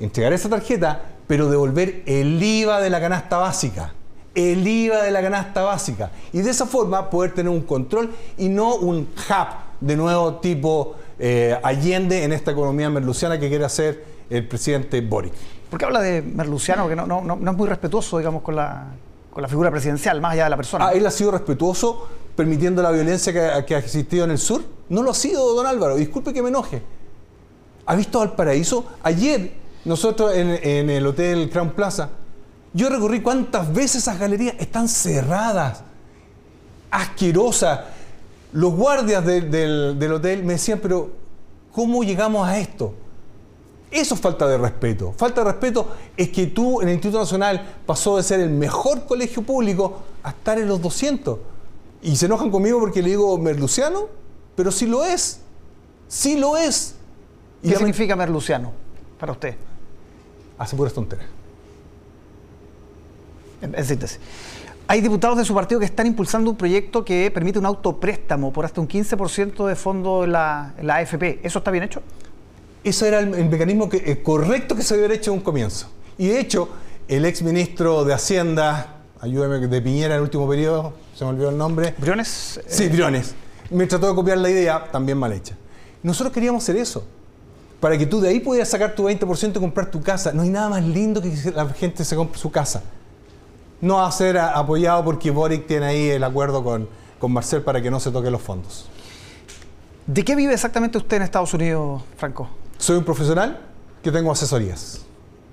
Entregar 0.00 0.32
esa 0.32 0.48
tarjeta, 0.48 1.02
pero 1.26 1.50
devolver 1.50 2.02
el 2.06 2.42
IVA 2.42 2.80
de 2.80 2.90
la 2.90 3.00
canasta 3.00 3.36
básica. 3.36 3.92
El 4.34 4.66
IVA 4.66 5.02
de 5.02 5.10
la 5.10 5.20
canasta 5.20 5.62
básica. 5.62 6.10
Y 6.32 6.40
de 6.40 6.50
esa 6.50 6.66
forma 6.66 7.10
poder 7.10 7.34
tener 7.34 7.50
un 7.50 7.60
control 7.60 8.10
y 8.38 8.48
no 8.48 8.76
un 8.76 9.08
hub 9.28 9.46
de 9.80 9.96
nuevo 9.96 10.36
tipo 10.36 10.96
eh, 11.18 11.58
Allende 11.62 12.24
en 12.24 12.32
esta 12.32 12.52
economía 12.52 12.90
merluciana 12.90 13.38
que 13.38 13.48
quiere 13.48 13.64
hacer 13.64 14.04
el 14.30 14.46
presidente 14.46 15.00
Boric. 15.00 15.32
¿Por 15.70 15.78
qué 15.78 15.84
habla 15.84 16.00
de 16.00 16.22
merluciano? 16.22 16.88
Que 16.88 16.96
no, 16.96 17.06
no, 17.06 17.22
no, 17.22 17.50
es 17.50 17.56
muy 17.56 17.68
respetuoso, 17.68 18.18
digamos, 18.18 18.42
con 18.42 18.56
la, 18.56 18.86
con 19.30 19.42
la 19.42 19.48
figura 19.48 19.70
presidencial, 19.70 20.20
más 20.20 20.32
allá 20.32 20.44
de 20.44 20.50
la 20.50 20.56
persona. 20.56 20.88
Ah, 20.88 20.92
él 20.92 21.06
ha 21.06 21.10
sido 21.10 21.30
respetuoso 21.30 22.08
permitiendo 22.38 22.82
la 22.82 22.92
violencia 22.92 23.32
que, 23.32 23.74
ha 23.74 23.78
existido 23.78 24.24
en 24.24 24.30
el 24.30 24.38
sur. 24.38 24.62
No 24.88 25.02
lo 25.02 25.10
ha 25.10 25.14
sido, 25.14 25.54
don 25.54 25.66
Álvaro. 25.66 25.96
Disculpe 25.96 26.32
que 26.32 26.40
me 26.40 26.50
enoje. 26.50 26.82
¿Ha 27.84 27.96
visto 27.96 28.20
Valparaíso? 28.20 28.86
Ayer, 29.02 29.52
nosotros 29.84 30.34
en, 30.36 30.88
el 30.88 31.04
Hotel 31.04 31.50
Crown 31.50 31.70
Plaza, 31.70 32.10
yo 32.72 32.88
recorrí 32.88 33.22
cuántas 33.22 33.72
veces 33.72 33.96
esas 33.96 34.20
galerías 34.20 34.54
están 34.60 34.88
cerradas, 34.88 35.82
asquerosas. 36.90 37.80
Los 38.58 38.74
guardias 38.74 39.24
del 39.24 40.12
hotel 40.12 40.42
me 40.42 40.54
decían, 40.54 40.80
pero 40.82 41.10
¿cómo 41.70 42.02
llegamos 42.02 42.44
a 42.44 42.58
esto? 42.58 42.92
Eso 43.88 44.16
es 44.16 44.20
falta 44.20 44.48
de 44.48 44.58
respeto. 44.58 45.14
Falta 45.16 45.44
de 45.44 45.52
respeto 45.52 45.94
es 46.16 46.30
que 46.30 46.48
tú 46.48 46.82
en 46.82 46.88
el 46.88 46.94
Instituto 46.94 47.20
Nacional 47.20 47.76
pasó 47.86 48.16
de 48.16 48.24
ser 48.24 48.40
el 48.40 48.50
mejor 48.50 49.06
colegio 49.06 49.42
público 49.42 50.02
a 50.24 50.30
estar 50.30 50.58
en 50.58 50.66
los 50.66 50.82
200. 50.82 51.38
Y 52.02 52.16
se 52.16 52.26
enojan 52.26 52.50
conmigo 52.50 52.80
porque 52.80 53.00
le 53.00 53.10
digo 53.10 53.38
Merluciano, 53.38 54.08
pero 54.56 54.72
sí 54.72 54.88
lo 54.88 55.04
es. 55.04 55.38
Sí 56.08 56.36
lo 56.36 56.56
es. 56.56 56.96
¿Qué 57.62 57.76
significa 57.76 58.16
Merluciano 58.16 58.72
para 59.20 59.30
usted? 59.30 59.54
Hace 60.58 60.74
puras 60.74 60.92
tonteras. 60.92 61.26
En 63.62 63.84
síntesis. 63.84 64.18
Hay 64.90 65.02
diputados 65.02 65.36
de 65.36 65.44
su 65.44 65.54
partido 65.54 65.78
que 65.78 65.84
están 65.84 66.06
impulsando 66.06 66.50
un 66.50 66.56
proyecto 66.56 67.04
que 67.04 67.30
permite 67.30 67.58
un 67.58 67.66
autopréstamo 67.66 68.50
por 68.50 68.64
hasta 68.64 68.80
un 68.80 68.88
15% 68.88 69.66
de 69.66 69.76
fondo 69.76 70.24
en 70.24 70.32
la, 70.32 70.72
la 70.80 70.96
AFP. 70.96 71.40
¿Eso 71.42 71.58
está 71.58 71.70
bien 71.70 71.84
hecho? 71.84 72.00
Ese 72.82 73.08
era 73.08 73.18
el, 73.18 73.50
mecanismo 73.50 73.90
que, 73.90 73.98
eh, 73.98 74.22
correcto 74.22 74.74
que 74.74 74.82
se 74.82 74.94
había 74.94 75.14
hecho 75.14 75.30
en 75.30 75.40
un 75.40 75.44
comienzo. 75.44 75.90
Y 76.16 76.28
de 76.28 76.40
hecho, 76.40 76.70
el 77.06 77.26
ex 77.26 77.42
ministro 77.42 78.02
de 78.06 78.14
Hacienda, 78.14 79.02
ayúdame, 79.20 79.58
de 79.58 79.82
Piñera 79.82 80.14
en 80.14 80.20
el 80.20 80.22
último 80.22 80.48
periodo, 80.48 80.94
se 81.14 81.22
me 81.24 81.32
olvidó 81.32 81.50
el 81.50 81.58
nombre. 81.58 81.94
¿Briones? 81.98 82.58
Sí, 82.66 82.84
eh, 82.84 82.88
Briones. 82.88 83.34
Me 83.68 83.86
trató 83.86 84.08
de 84.08 84.14
copiar 84.14 84.38
la 84.38 84.48
idea, 84.48 84.88
también 84.90 85.18
mal 85.18 85.34
hecha. 85.34 85.54
Nosotros 86.02 86.32
queríamos 86.32 86.62
hacer 86.62 86.76
eso. 86.76 87.04
Para 87.78 87.98
que 87.98 88.06
tú 88.06 88.22
de 88.22 88.30
ahí 88.30 88.40
pudieras 88.40 88.70
sacar 88.70 88.94
tu 88.94 89.04
20% 89.04 89.50
y 89.50 89.60
comprar 89.60 89.90
tu 89.90 90.00
casa. 90.00 90.32
No 90.32 90.40
hay 90.40 90.48
nada 90.48 90.70
más 90.70 90.82
lindo 90.82 91.20
que 91.20 91.30
que 91.30 91.50
la 91.50 91.68
gente 91.68 92.06
se 92.06 92.16
compre 92.16 92.40
su 92.40 92.50
casa. 92.50 92.82
No 93.80 93.96
va 93.96 94.06
a 94.06 94.12
ser 94.12 94.38
apoyado 94.38 95.04
porque 95.04 95.30
Boric 95.30 95.66
tiene 95.66 95.86
ahí 95.86 96.08
el 96.10 96.24
acuerdo 96.24 96.64
con, 96.64 96.88
con 97.18 97.32
Marcel 97.32 97.62
para 97.62 97.80
que 97.80 97.90
no 97.90 98.00
se 98.00 98.10
toquen 98.10 98.32
los 98.32 98.42
fondos. 98.42 98.88
¿De 100.06 100.24
qué 100.24 100.34
vive 100.34 100.54
exactamente 100.54 100.98
usted 100.98 101.18
en 101.18 101.22
Estados 101.22 101.52
Unidos, 101.54 102.02
Franco? 102.16 102.48
Soy 102.78 102.96
un 102.96 103.04
profesional 103.04 103.60
que 104.02 104.10
tengo 104.10 104.32
asesorías. 104.32 105.02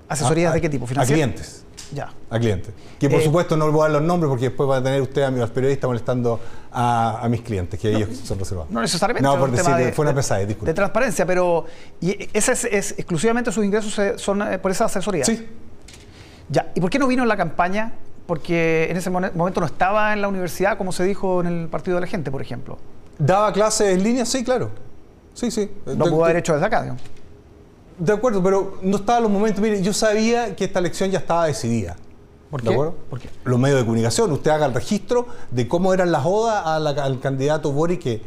¿Asesorías 0.08 0.54
de 0.54 0.60
qué 0.60 0.68
tipo? 0.68 0.86
A 0.96 1.04
clientes. 1.04 1.64
Ya. 1.92 2.10
A 2.30 2.38
clientes. 2.38 2.72
Que 2.98 3.08
por 3.08 3.20
eh, 3.20 3.24
supuesto 3.24 3.56
no 3.56 3.66
le 3.66 3.72
voy 3.72 3.80
a 3.80 3.82
dar 3.84 4.00
los 4.00 4.02
nombres 4.02 4.28
porque 4.28 4.46
después 4.46 4.68
va 4.68 4.78
a 4.78 4.82
tener 4.82 5.00
usted 5.02 5.22
a 5.22 5.46
periodistas 5.48 5.86
molestando 5.86 6.40
a, 6.72 7.26
mis 7.30 7.42
clientes, 7.42 7.78
que 7.78 7.94
ellos 7.94 8.08
son 8.24 8.38
reservados. 8.38 8.70
No 8.70 8.80
necesariamente. 8.80 9.28
No, 9.28 9.38
por 9.38 9.50
decir, 9.50 9.92
fue 9.94 10.04
una 10.04 10.14
pesadez, 10.14 10.48
disculpe. 10.48 10.70
De 10.70 10.74
transparencia, 10.74 11.26
pero 11.26 11.66
¿y 12.00 12.28
ese 12.32 12.52
es, 12.52 12.92
exclusivamente 12.92 13.52
sus 13.52 13.64
ingresos 13.64 14.20
son 14.20 14.42
eh, 14.42 14.58
por 14.58 14.70
esa 14.70 14.86
asesoría? 14.86 15.24
Sí. 15.24 15.46
Ya. 16.48 16.72
¿Y 16.74 16.80
por 16.80 16.90
qué 16.90 16.98
no 16.98 17.06
vino 17.06 17.22
en 17.22 17.28
la 17.28 17.36
campaña? 17.36 17.92
Porque 18.26 18.88
en 18.90 18.96
ese 18.96 19.08
momento 19.10 19.60
no 19.60 19.66
estaba 19.66 20.12
en 20.12 20.20
la 20.20 20.28
universidad, 20.28 20.76
como 20.76 20.90
se 20.92 21.04
dijo 21.04 21.40
en 21.40 21.46
el 21.46 21.68
Partido 21.68 21.96
de 21.96 22.00
la 22.00 22.06
Gente, 22.06 22.30
por 22.30 22.42
ejemplo. 22.42 22.78
¿Daba 23.18 23.52
clases 23.52 23.96
en 23.96 24.02
línea? 24.02 24.26
Sí, 24.26 24.42
claro. 24.42 24.70
Sí, 25.32 25.50
sí. 25.50 25.70
No 25.86 26.06
pudo 26.06 26.24
haber 26.24 26.36
hecho 26.36 26.54
desde 26.54 26.66
acá, 26.66 26.82
digamos. 26.82 27.02
De 27.98 28.12
acuerdo, 28.12 28.42
pero 28.42 28.78
no 28.82 28.96
estaba 28.96 29.18
en 29.18 29.24
los 29.24 29.32
momentos. 29.32 29.62
Mire, 29.62 29.80
yo 29.80 29.92
sabía 29.92 30.54
que 30.56 30.64
esta 30.64 30.80
elección 30.80 31.10
ya 31.10 31.20
estaba 31.20 31.46
decidida. 31.46 31.96
¿Por 32.50 32.62
qué? 32.62 32.74
¿Por 32.74 33.20
qué? 33.20 33.30
Los 33.44 33.58
medios 33.58 33.78
de 33.78 33.84
comunicación. 33.84 34.32
Usted 34.32 34.50
haga 34.50 34.66
el 34.66 34.74
registro 34.74 35.26
de 35.50 35.66
cómo 35.66 35.94
eran 35.94 36.12
las 36.12 36.24
odas 36.26 36.66
al 36.66 37.20
candidato 37.20 37.72
Boric, 37.72 38.02
que 38.02 38.22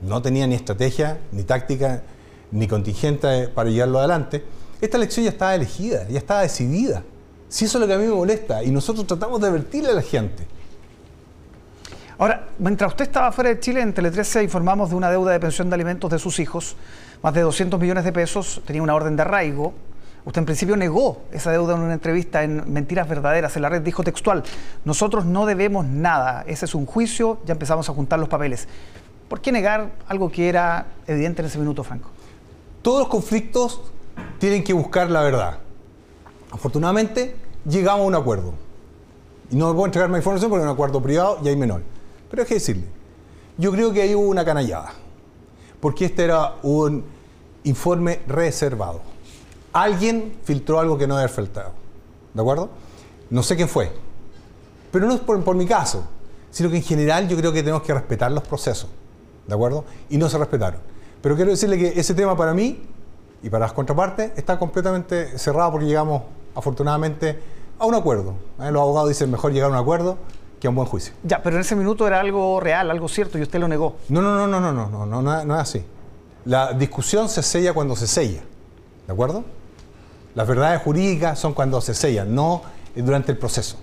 no 0.00 0.22
tenía 0.22 0.46
ni 0.46 0.54
estrategia, 0.54 1.18
ni 1.30 1.44
táctica, 1.44 2.02
ni 2.50 2.66
contingente 2.66 3.48
para 3.48 3.70
llevarlo 3.70 3.98
adelante. 3.98 4.44
Esta 4.80 4.96
elección 4.96 5.24
ya 5.24 5.30
estaba 5.30 5.54
elegida, 5.54 6.08
ya 6.08 6.18
estaba 6.18 6.40
decidida. 6.40 7.04
Si 7.52 7.66
eso 7.66 7.76
es 7.76 7.82
lo 7.82 7.86
que 7.86 7.92
a 7.92 7.98
mí 7.98 8.06
me 8.06 8.14
molesta. 8.14 8.64
Y 8.64 8.70
nosotros 8.70 9.06
tratamos 9.06 9.38
de 9.38 9.48
advertirle 9.48 9.90
a 9.90 9.94
la 9.94 10.00
gente. 10.00 10.46
Ahora, 12.16 12.48
mientras 12.58 12.92
usted 12.92 13.04
estaba 13.04 13.30
fuera 13.30 13.50
de 13.50 13.60
Chile, 13.60 13.82
en 13.82 13.92
Tele 13.92 14.10
13 14.10 14.42
informamos 14.42 14.88
de 14.88 14.96
una 14.96 15.10
deuda 15.10 15.32
de 15.32 15.38
pensión 15.38 15.68
de 15.68 15.74
alimentos 15.74 16.10
de 16.10 16.18
sus 16.18 16.38
hijos 16.38 16.76
más 17.22 17.34
de 17.34 17.42
200 17.42 17.78
millones 17.78 18.04
de 18.04 18.12
pesos, 18.12 18.62
tenía 18.64 18.82
una 18.82 18.94
orden 18.94 19.16
de 19.16 19.22
arraigo. 19.22 19.74
Usted 20.24 20.38
en 20.38 20.46
principio 20.46 20.78
negó 20.78 21.24
esa 21.30 21.50
deuda 21.50 21.74
en 21.74 21.82
una 21.82 21.92
entrevista 21.92 22.42
en 22.42 22.72
Mentiras 22.72 23.06
Verdaderas 23.06 23.54
en 23.56 23.62
la 23.62 23.68
red. 23.68 23.82
Dijo 23.82 24.02
textual, 24.02 24.44
nosotros 24.86 25.26
no 25.26 25.44
debemos 25.44 25.84
nada, 25.84 26.44
ese 26.46 26.64
es 26.64 26.74
un 26.74 26.86
juicio, 26.86 27.38
ya 27.44 27.52
empezamos 27.52 27.86
a 27.86 27.92
juntar 27.92 28.18
los 28.18 28.30
papeles. 28.30 28.66
¿Por 29.28 29.42
qué 29.42 29.52
negar 29.52 29.90
algo 30.08 30.32
que 30.32 30.48
era 30.48 30.86
evidente 31.06 31.42
en 31.42 31.48
ese 31.48 31.58
minuto, 31.58 31.84
Franco? 31.84 32.08
Todos 32.80 33.00
los 33.00 33.08
conflictos 33.08 33.82
tienen 34.38 34.64
que 34.64 34.72
buscar 34.72 35.10
la 35.10 35.20
verdad. 35.20 35.58
Afortunadamente, 36.50 37.41
llegamos 37.64 38.04
a 38.04 38.06
un 38.06 38.14
acuerdo. 38.14 38.54
Y 39.50 39.56
no 39.56 39.68
me 39.68 39.74
puedo 39.74 39.86
entregar 39.86 40.10
más 40.10 40.18
información 40.18 40.50
porque 40.50 40.62
es 40.62 40.66
un 40.66 40.72
acuerdo 40.72 41.02
privado 41.02 41.38
y 41.42 41.48
hay 41.48 41.56
menor. 41.56 41.82
Pero 42.30 42.42
hay 42.42 42.48
que 42.48 42.54
decirle, 42.54 42.84
yo 43.58 43.70
creo 43.70 43.92
que 43.92 44.02
ahí 44.02 44.14
hubo 44.14 44.28
una 44.28 44.44
canallada 44.44 44.92
porque 45.80 46.06
este 46.06 46.24
era 46.24 46.54
un 46.62 47.04
informe 47.64 48.20
reservado. 48.28 49.00
Alguien 49.72 50.38
filtró 50.44 50.78
algo 50.78 50.96
que 50.96 51.06
no 51.06 51.16
había 51.16 51.28
faltado. 51.28 51.72
¿De 52.32 52.40
acuerdo? 52.40 52.70
No 53.30 53.42
sé 53.42 53.56
quién 53.56 53.68
fue. 53.68 53.92
Pero 54.90 55.06
no 55.06 55.14
es 55.14 55.20
por, 55.20 55.54
mi 55.54 55.66
caso, 55.66 56.04
sino 56.50 56.70
que 56.70 56.76
en 56.76 56.82
general 56.82 57.28
yo 57.28 57.36
creo 57.36 57.52
que 57.52 57.62
tenemos 57.62 57.82
que 57.82 57.92
respetar 57.92 58.30
los 58.30 58.44
procesos. 58.44 58.88
¿De 59.46 59.54
acuerdo? 59.54 59.84
Y 60.08 60.18
no 60.18 60.28
se 60.28 60.38
respetaron. 60.38 60.80
Pero 61.20 61.34
quiero 61.34 61.50
decirle 61.50 61.78
que 61.78 61.98
ese 61.98 62.14
tema 62.14 62.36
para 62.36 62.54
mí 62.54 62.86
y 63.42 63.50
para 63.50 63.66
las 63.66 63.72
contrapartes 63.72 64.32
está 64.36 64.58
completamente 64.58 65.36
cerrado 65.38 65.72
porque 65.72 65.86
llegamos 65.86 66.22
afortunadamente 66.54 67.38
a 67.78 67.86
un 67.86 67.94
acuerdo. 67.94 68.34
¿Eh? 68.60 68.70
Los 68.70 68.82
abogados 68.82 69.08
dicen 69.08 69.30
mejor 69.30 69.52
llegar 69.52 69.70
a 69.70 69.72
un 69.72 69.78
acuerdo 69.78 70.18
que 70.60 70.68
un 70.68 70.74
buen 70.76 70.86
juicio. 70.86 71.12
Ya, 71.24 71.42
pero 71.42 71.56
en 71.56 71.62
ese 71.62 71.74
minuto 71.74 72.06
era 72.06 72.20
algo 72.20 72.60
real, 72.60 72.90
algo 72.90 73.08
cierto 73.08 73.38
y 73.38 73.42
usted 73.42 73.58
lo 73.58 73.66
negó. 73.66 73.96
No, 74.08 74.22
no, 74.22 74.36
no, 74.36 74.46
no, 74.46 74.60
no, 74.60 74.72
no, 74.72 74.88
no, 74.88 75.06
no, 75.06 75.22
no, 75.22 75.44
no 75.44 75.54
es 75.54 75.60
así. 75.60 75.84
La 76.44 76.72
discusión 76.72 77.28
se 77.28 77.42
sella 77.42 77.72
cuando 77.72 77.96
se 77.96 78.06
sella, 78.06 78.42
¿de 79.06 79.12
acuerdo? 79.12 79.44
Las 80.34 80.46
verdades 80.46 80.80
jurídicas 80.82 81.38
son 81.38 81.52
cuando 81.52 81.80
se 81.80 81.94
sellan, 81.94 82.34
no 82.34 82.62
durante 82.94 83.32
el 83.32 83.38
proceso. 83.38 83.76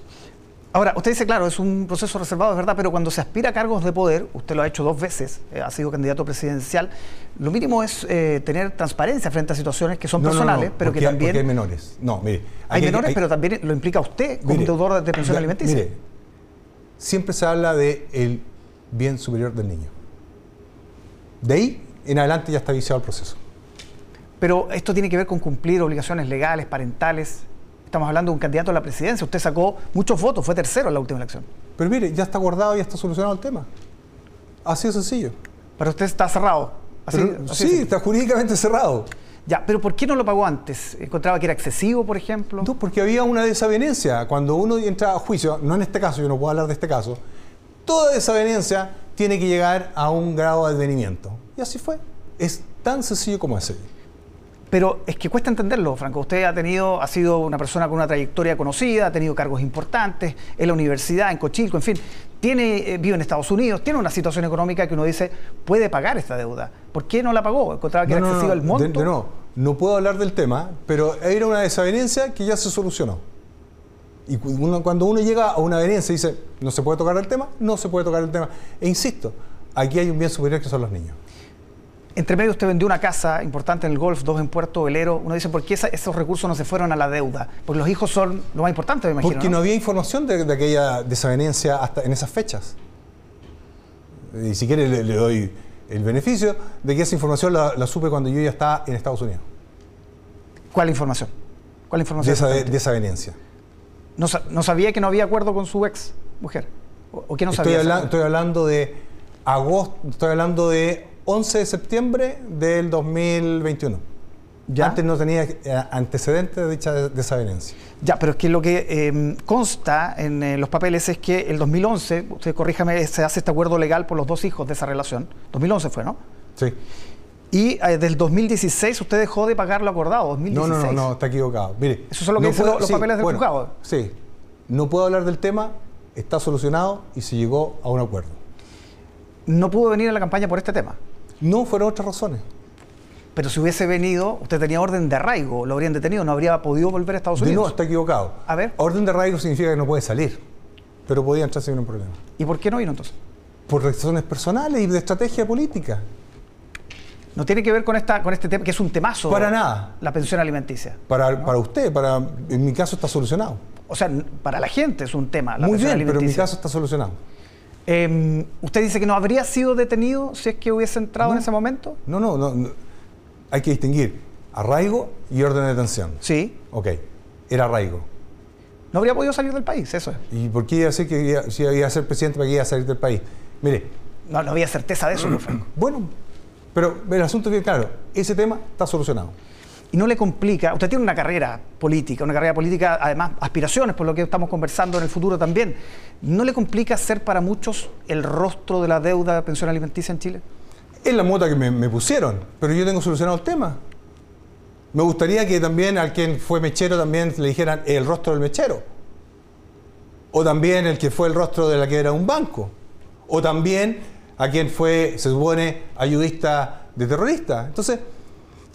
Ahora, 0.72 0.94
usted 0.96 1.12
dice, 1.12 1.26
claro, 1.26 1.48
es 1.48 1.58
un 1.58 1.88
proceso 1.88 2.20
reservado, 2.20 2.52
es 2.52 2.58
verdad, 2.58 2.76
pero 2.76 2.92
cuando 2.92 3.10
se 3.10 3.22
aspira 3.22 3.50
a 3.50 3.54
cargos 3.54 3.84
de 3.84 3.92
poder, 3.92 4.28
usted 4.34 4.56
lo 4.56 4.62
ha 4.62 4.68
hecho 4.68 4.84
dos 4.84 5.00
veces, 5.00 5.42
eh, 5.52 5.62
ha 5.62 5.72
sido 5.72 5.90
candidato 5.90 6.24
presidencial, 6.24 6.92
lo 7.40 7.50
mínimo 7.50 7.82
es 7.82 8.06
eh, 8.08 8.40
tener 8.46 8.72
transparencia 8.72 9.32
frente 9.32 9.54
a 9.54 9.56
situaciones 9.56 9.98
que 9.98 10.08
son 10.08 10.22
personales, 10.22 10.72
pero 10.78 10.92
que 10.92 11.02
también... 11.02 11.36
Hay 11.36 11.44
menores. 11.44 11.98
No, 12.02 12.22
mire... 12.22 12.44
Hay, 12.68 12.84
menores, 12.84 13.16
pero 13.16 13.28
también 13.28 13.60
lo 13.64 13.74
implica 13.74 14.00
usted 14.00 14.42
como 14.42 14.56
deudor 14.58 15.04
de 15.04 15.12
pensión 15.12 15.38
alimenticia. 15.38 15.76
Mire, 15.76 15.92
siempre 17.00 17.34
se 17.34 17.48
habla 17.48 17.74
del 17.74 18.06
el 18.14 18.42
bien 18.92 19.18
superior 19.18 19.54
del 19.54 19.70
niño. 19.70 19.90
De 21.42 21.54
ahí 21.56 21.84
en 22.06 22.20
adelante 22.20 22.52
ya 22.52 22.60
está 22.60 22.74
viciado 22.74 22.98
el 22.98 23.04
proceso. 23.04 23.38
Pero 24.40 24.70
esto 24.72 24.94
tiene 24.94 25.10
que 25.10 25.18
ver 25.18 25.26
con 25.26 25.40
cumplir 25.40 25.82
obligaciones 25.82 26.28
legales, 26.28 26.66
parentales. 26.66 27.42
Estamos 27.90 28.08
hablando 28.08 28.32
de 28.32 28.34
un 28.34 28.40
candidato 28.40 28.70
a 28.70 28.74
la 28.76 28.84
presidencia. 28.84 29.26
Usted 29.26 29.40
sacó 29.40 29.76
muchos 29.96 30.22
votos, 30.22 30.46
fue 30.46 30.54
tercero 30.54 30.90
en 30.90 30.94
la 30.94 31.00
última 31.00 31.18
elección. 31.18 31.44
Pero 31.76 31.90
mire, 31.90 32.14
ya 32.14 32.22
está 32.22 32.38
guardado, 32.38 32.76
ya 32.76 32.84
está 32.84 32.98
solucionado 32.98 33.34
el 33.34 33.40
tema. 33.40 33.66
Así 34.64 34.86
de 34.86 34.94
sencillo. 34.94 35.32
Pero 35.76 35.90
usted 35.90 36.06
está 36.06 36.30
cerrado. 36.30 36.72
sí, 37.52 37.80
está 37.82 38.00
jurídicamente 38.00 38.56
cerrado. 38.56 39.06
Ya, 39.48 39.66
pero 39.66 39.82
¿por 39.82 39.96
qué 39.96 40.06
no 40.06 40.14
lo 40.14 40.24
pagó 40.24 40.46
antes? 40.46 40.98
¿Encontraba 41.00 41.40
que 41.40 41.48
era 41.48 41.54
excesivo, 41.54 42.06
por 42.06 42.16
ejemplo? 42.16 42.62
No, 42.62 42.78
porque 42.78 43.02
había 43.02 43.24
una 43.24 43.44
desavenencia. 43.44 44.28
Cuando 44.28 44.54
uno 44.54 44.78
entra 44.78 45.16
a 45.16 45.18
juicio, 45.18 45.60
no 45.60 45.74
en 45.74 45.82
este 45.82 46.00
caso, 46.00 46.22
yo 46.22 46.28
no 46.28 46.38
puedo 46.38 46.52
hablar 46.52 46.68
de 46.68 46.74
este 46.74 46.88
caso, 46.88 47.18
toda 47.86 48.14
desavenencia 48.14 48.92
tiene 49.16 49.40
que 49.40 49.48
llegar 49.48 49.92
a 49.96 50.12
un 50.12 50.36
grado 50.36 50.68
de 50.68 50.76
advenimiento. 50.76 51.32
Y 51.58 51.62
así 51.62 51.80
fue. 51.80 51.98
Es 52.38 52.62
tan 52.84 53.02
sencillo 53.02 53.40
como 53.40 53.58
ese. 53.58 53.76
Pero 54.70 55.00
es 55.08 55.16
que 55.16 55.30
cuesta 55.30 55.50
entenderlo, 55.50 55.96
Franco. 55.96 56.20
Usted 56.20 56.44
ha 56.44 56.54
tenido, 56.54 57.02
ha 57.02 57.08
sido 57.08 57.40
una 57.40 57.58
persona 57.58 57.88
con 57.88 57.96
una 57.96 58.08
trayectoria 58.08 58.56
conocida, 58.56 59.08
ha 59.08 59.12
tenido 59.12 59.34
cargos 59.34 59.62
importantes 59.62 60.36
en 60.58 60.68
la 60.68 60.74
universidad, 60.74 61.32
en 61.32 61.38
Cochilco, 61.38 61.78
en 61.78 61.84
fin. 61.84 61.98
Tiene, 62.40 62.94
eh, 62.94 62.98
vive 62.98 63.16
en 63.16 63.22
Estados 63.22 63.50
Unidos, 63.52 63.84
tiene 63.84 64.00
una 64.00 64.12
situación 64.12 64.46
económica 64.46 64.88
que 64.88 64.94
uno 64.94 65.04
dice 65.04 65.32
puede 65.66 65.90
pagar 65.90 66.18
esta 66.18 66.38
deuda. 66.38 66.72
¿Por 66.92 67.06
qué 67.06 67.24
no 67.24 67.34
la 67.34 67.42
pagó? 67.42 67.74
¿Encontraba 67.74 68.06
que 68.06 68.14
era 68.14 68.26
excesivo 68.26 68.54
el 68.54 68.62
monto? 68.62 69.04
no, 69.04 69.26
no 69.56 69.78
puedo 69.78 69.98
hablar 69.98 70.18
del 70.18 70.34
tema, 70.34 70.70
pero 70.86 71.16
era 71.22 71.48
una 71.48 71.62
desavenencia 71.62 72.34
que 72.34 72.46
ya 72.46 72.56
se 72.56 72.70
solucionó. 72.70 73.18
Y 74.28 74.38
cuando 74.38 75.06
uno 75.06 75.20
llega 75.20 75.50
a 75.50 75.58
una 75.58 75.78
avenencia 75.78 76.14
y 76.14 76.16
dice, 76.16 76.38
no 76.62 76.70
se 76.70 76.84
puede 76.84 77.00
tocar 77.00 77.18
el 77.18 77.28
tema, 77.28 77.50
no 77.60 77.76
se 77.78 77.90
puede 77.90 78.06
tocar 78.06 78.22
el 78.24 78.30
tema. 78.30 78.48
E 78.80 78.88
insisto, 78.88 79.34
aquí 79.74 79.98
hay 79.98 80.12
un 80.12 80.20
bien 80.20 80.30
superior 80.30 80.62
que 80.62 80.70
son 80.70 80.82
los 80.82 80.92
niños. 80.92 81.16
Entre 82.20 82.36
medio 82.36 82.52
usted 82.52 82.68
vendió 82.68 82.86
una 82.86 83.00
casa 83.00 83.42
importante 83.42 83.88
en 83.88 83.94
el 83.94 83.98
Golf, 83.98 84.24
dos 84.24 84.42
en 84.42 84.50
Puerto 84.50 84.84
Velero. 84.84 85.22
Uno 85.24 85.36
dice, 85.36 85.48
¿por 85.48 85.64
qué 85.64 85.76
esos 85.76 86.14
recursos 86.14 86.50
no 86.50 86.54
se 86.54 86.66
fueron 86.66 86.92
a 86.92 86.98
la 86.98 87.10
deuda? 87.10 87.48
Porque 87.66 87.80
los 87.80 87.88
hijos 87.88 88.12
son 88.12 88.44
lo 88.54 88.64
más 88.64 88.70
importante, 88.72 89.08
me 89.08 89.14
imagino. 89.14 89.36
Porque 89.36 89.50
no, 89.50 89.60
había 89.60 89.74
información 89.74 90.28
de, 90.28 90.42
aquella 90.52 91.02
desavenencia 91.02 91.78
hasta 91.78 92.02
en 92.02 92.12
esas 92.12 92.30
fechas. 92.30 92.76
Y 94.44 94.54
si 94.54 94.68
quiere 94.68 95.02
le, 95.02 95.16
doy 95.16 95.50
el 95.90 96.04
beneficio 96.04 96.58
de 96.84 96.94
que 96.94 97.04
esa 97.04 97.16
información 97.16 97.54
la, 97.54 97.88
supe 97.88 98.10
cuando 98.10 98.28
yo 98.28 98.42
ya 98.42 98.50
estaba 98.50 98.84
en 98.86 98.96
Estados 98.96 99.22
Unidos. 99.22 99.40
¿Cuál 100.74 100.90
información? 100.90 101.30
¿Cuál 101.88 102.02
información? 102.02 102.36
De 102.50 102.66
desavenencia. 102.66 103.34
No, 104.18 104.28
no, 104.50 104.62
sabía 104.62 104.92
que 104.92 105.00
no 105.00 105.08
había 105.08 105.24
acuerdo 105.24 105.54
con 105.54 105.66
su 105.66 105.86
ex 105.86 106.14
mujer. 106.42 106.68
¿O, 107.14 107.38
qué 107.38 107.46
no 107.46 107.52
estoy 107.52 107.76
sabía? 107.76 108.00
estoy 108.00 108.24
hablando 108.24 108.68
de 108.68 108.94
agosto, 109.46 109.96
estoy 110.10 110.32
hablando 110.32 110.70
de 110.70 111.08
11 111.26 111.58
de 111.60 111.66
septiembre 111.66 112.40
del 112.48 112.90
2021. 112.90 113.98
¿Ya? 114.68 114.86
Antes 114.86 115.04
no 115.04 115.18
tenía 115.18 115.44
eh, 115.44 115.58
antecedentes 115.92 116.56
de 116.56 116.70
dicha 116.70 116.94
desavenencia. 116.94 117.76
Ya, 118.02 118.18
pero 118.20 118.34
es 118.34 118.36
que 118.38 118.50
lo 118.50 118.62
que 118.62 119.08
em, 119.08 119.36
consta 119.36 120.14
en 120.18 120.44
eh, 120.44 120.58
los 120.58 120.70
papeles 120.70 121.10
es 121.10 121.18
que 121.18 121.50
el 121.50 121.58
2011, 121.58 122.28
usted 122.30 122.54
corríjame, 122.54 123.06
se 123.08 123.24
hace 123.24 123.40
este 123.40 123.50
acuerdo 123.50 123.80
legal 123.80 124.06
por 124.06 124.16
los 124.16 124.28
dos 124.28 124.46
hijos 124.46 124.68
de 124.68 124.74
esa 124.74 124.86
relación. 124.86 125.28
2011 125.52 125.90
fue, 125.90 126.04
¿no? 126.04 126.18
Sí. 126.56 126.74
Y 127.52 127.80
eh, 127.84 127.98
del 127.98 128.16
2016 128.16 129.02
usted 129.02 129.20
dejó 129.20 129.48
de 129.48 129.56
pagar 129.56 129.82
lo 129.82 129.90
acordado, 129.90 130.30
2016. 130.30 130.70
No, 130.70 130.92
no, 130.92 130.94
no, 130.94 131.12
está 131.14 131.28
equivocado. 131.28 131.76
Mire, 131.80 132.06
eso 132.12 132.24
es 132.24 132.28
lo 132.28 132.40
que 132.40 132.48
dicen 132.48 132.68
los, 132.68 132.92
papeles 132.92 133.18
del 133.18 133.26
juzgado. 133.26 133.70
Sí. 133.82 134.12
No 134.68 134.88
puedo 134.88 135.06
hablar 135.06 135.26
del 135.26 135.40
tema, 135.40 135.72
está 136.16 136.40
solucionado 136.40 137.02
y 137.16 137.22
se 137.22 137.36
llegó 137.36 137.80
a 137.84 137.90
un 137.90 138.00
acuerdo. 138.00 138.30
¿No 139.48 139.72
pudo 139.72 139.90
venir 139.90 140.10
a 140.10 140.12
la 140.12 140.20
campaña 140.20 140.48
por 140.48 140.60
este 140.60 140.72
tema? 140.72 140.96
No, 141.42 141.66
fueron 141.66 141.90
otras 141.90 142.06
razones. 142.06 142.42
Pero 143.34 143.50
si 143.50 143.60
hubiese 143.60 143.86
venido, 143.86 144.38
usted 144.42 144.60
tenía 144.60 144.82
orden 144.82 145.08
de 145.08 145.16
arraigo, 145.16 145.66
lo 145.66 145.74
habrían 145.74 145.94
detenido, 145.94 146.26
no 146.26 146.32
habría 146.32 146.62
podido 146.62 146.90
volver 146.90 147.16
a 147.16 147.18
Estados 147.20 147.42
Unidos. 147.42 147.64
no, 147.64 147.70
está 147.70 147.84
equivocado. 147.84 148.34
A 148.46 148.56
ver. 148.56 148.74
Orden 148.78 149.06
de 149.06 149.12
arraigo 149.12 149.38
significa 149.38 149.70
que 149.70 149.78
no 149.78 149.86
puede 149.86 150.02
salir, 150.02 150.40
pero 151.08 151.24
podía 151.24 151.46
entrar 151.46 151.64
sin 151.64 151.76
ningún 151.76 151.88
problema. 151.88 152.12
¿Y 152.38 152.46
por 152.46 152.60
qué 152.60 152.70
no 152.70 152.78
vino 152.78 152.92
entonces? 152.92 153.14
Por 153.68 153.84
razones 153.84 154.24
personales 154.24 154.82
y 154.82 154.88
de 154.88 154.98
estrategia 154.98 155.48
política. 155.48 156.02
No 157.36 157.46
tiene 157.46 157.64
que 157.64 157.72
ver 157.72 157.84
con, 157.84 157.96
esta, 157.96 158.22
con 158.22 158.34
este 158.34 158.50
tema, 158.50 158.64
que 158.64 158.72
es 158.72 158.80
un 158.80 158.90
temazo. 158.90 159.30
Para 159.30 159.50
nada. 159.50 159.96
La 160.02 160.12
pensión 160.12 160.42
alimenticia. 160.42 160.98
Para, 161.08 161.46
para 161.46 161.58
usted, 161.58 161.94
para, 161.94 162.22
en 162.50 162.66
mi 162.66 162.74
caso 162.74 162.96
está 162.96 163.08
solucionado. 163.08 163.58
O 163.88 163.96
sea, 163.96 164.10
para 164.44 164.60
la 164.60 164.68
gente 164.68 165.06
es 165.06 165.16
un 165.16 165.30
tema. 165.30 165.58
La 165.58 165.68
Muy 165.68 165.78
bien, 165.78 166.04
pero 166.06 166.20
en 166.20 166.26
mi 166.26 166.34
caso 166.34 166.56
está 166.56 166.68
solucionado. 166.68 167.12
Em, 167.92 168.46
¿Usted 168.62 168.84
dice 168.84 169.00
que 169.00 169.08
no 169.08 169.16
habría 169.16 169.44
sido 169.44 169.74
detenido 169.74 170.36
si 170.36 170.50
es 170.50 170.56
que 170.58 170.72
hubiese 170.72 171.00
entrado 171.00 171.32
en 171.32 171.40
ese 171.40 171.50
momento? 171.50 171.98
No, 172.06 172.20
no, 172.20 172.38
no, 172.38 172.70
Hay 173.50 173.62
que 173.62 173.72
distinguir 173.72 174.22
arraigo 174.54 175.10
y 175.32 175.42
orden 175.42 175.64
de 175.64 175.70
detención. 175.70 176.12
Sí. 176.20 176.56
Ok, 176.70 176.88
era 177.50 177.66
arraigo. 177.66 178.02
No 178.94 179.00
habría 179.00 179.16
podido 179.16 179.34
salir 179.34 179.52
del 179.54 179.64
país, 179.64 179.92
eso 179.92 180.12
es. 180.12 180.18
¿Y 180.32 180.50
por 180.50 180.68
qué 180.68 180.76
iba 180.76 180.90
a 180.90 180.92
ser 180.92 181.08
que 181.08 181.42
si 181.50 181.64
iba 181.64 181.88
a 181.88 181.90
ser 181.90 182.06
presidente 182.06 182.38
para 182.38 182.48
que 182.48 182.54
iba 182.54 182.62
a 182.62 182.66
salir 182.66 182.86
del 182.86 182.98
país? 182.98 183.22
Mire. 183.64 183.88
No, 184.30 184.44
no 184.44 184.52
había 184.52 184.68
certeza 184.68 185.08
de 185.08 185.16
eso, 185.16 185.28
Franco. 185.40 185.66
Bueno, 185.76 186.08
pero 186.76 186.96
el 187.10 187.22
asunto 187.24 187.50
es 187.50 187.56
que, 187.56 187.64
claro, 187.64 187.90
ese 188.14 188.36
tema 188.36 188.60
está 188.72 188.86
solucionado 188.86 189.32
y 189.92 189.98
no 189.98 190.06
le 190.06 190.16
complica, 190.16 190.74
usted 190.74 190.88
tiene 190.88 191.04
una 191.04 191.16
carrera 191.16 191.60
política, 191.80 192.24
una 192.24 192.34
carrera 192.34 192.54
política, 192.54 193.00
además 193.02 193.32
aspiraciones, 193.40 193.96
por 193.96 194.06
lo 194.06 194.14
que 194.14 194.22
estamos 194.22 194.50
conversando 194.50 194.98
en 194.98 195.04
el 195.04 195.10
futuro 195.10 195.38
también, 195.38 195.76
¿no 196.22 196.44
le 196.44 196.54
complica 196.54 196.96
ser 196.96 197.24
para 197.24 197.42
muchos 197.42 197.90
el 198.08 198.24
rostro 198.24 198.82
de 198.82 198.88
la 198.88 199.00
deuda 199.00 199.36
de 199.36 199.42
pensión 199.42 199.70
alimenticia 199.70 200.12
en 200.12 200.20
Chile? 200.20 200.42
Es 201.04 201.14
la 201.14 201.24
mota 201.24 201.50
que 201.50 201.56
me, 201.56 201.90
pusieron, 201.90 202.40
pero 202.60 202.74
yo 202.74 202.86
tengo 202.86 203.02
solucionado 203.02 203.38
el 203.38 203.44
tema. 203.44 203.78
Me 204.94 205.02
gustaría 205.02 205.48
que 205.48 205.60
también 205.60 205.98
al 205.98 206.14
quien 206.14 206.40
fue 206.40 206.60
mechero 206.60 206.98
también 206.98 207.34
le 207.38 207.48
dijeran 207.48 207.82
el 207.86 208.06
rostro 208.06 208.34
del 208.34 208.42
mechero. 208.42 208.84
O 210.32 210.44
también 210.44 210.86
el 210.86 210.98
que 210.98 211.10
fue 211.10 211.30
el 211.30 211.34
rostro 211.34 211.70
de 211.70 211.78
la 211.78 211.88
que 211.88 211.98
era 211.98 212.12
un 212.12 212.28
banco. 212.28 212.70
O 213.28 213.42
también 213.42 214.00
a 214.38 214.50
quien 214.50 214.70
fue, 214.70 215.14
se 215.18 215.30
supone, 215.30 215.84
ayudista 215.96 216.88
de 216.96 217.08
terrorista. 217.08 217.68
Entonces, 217.68 218.00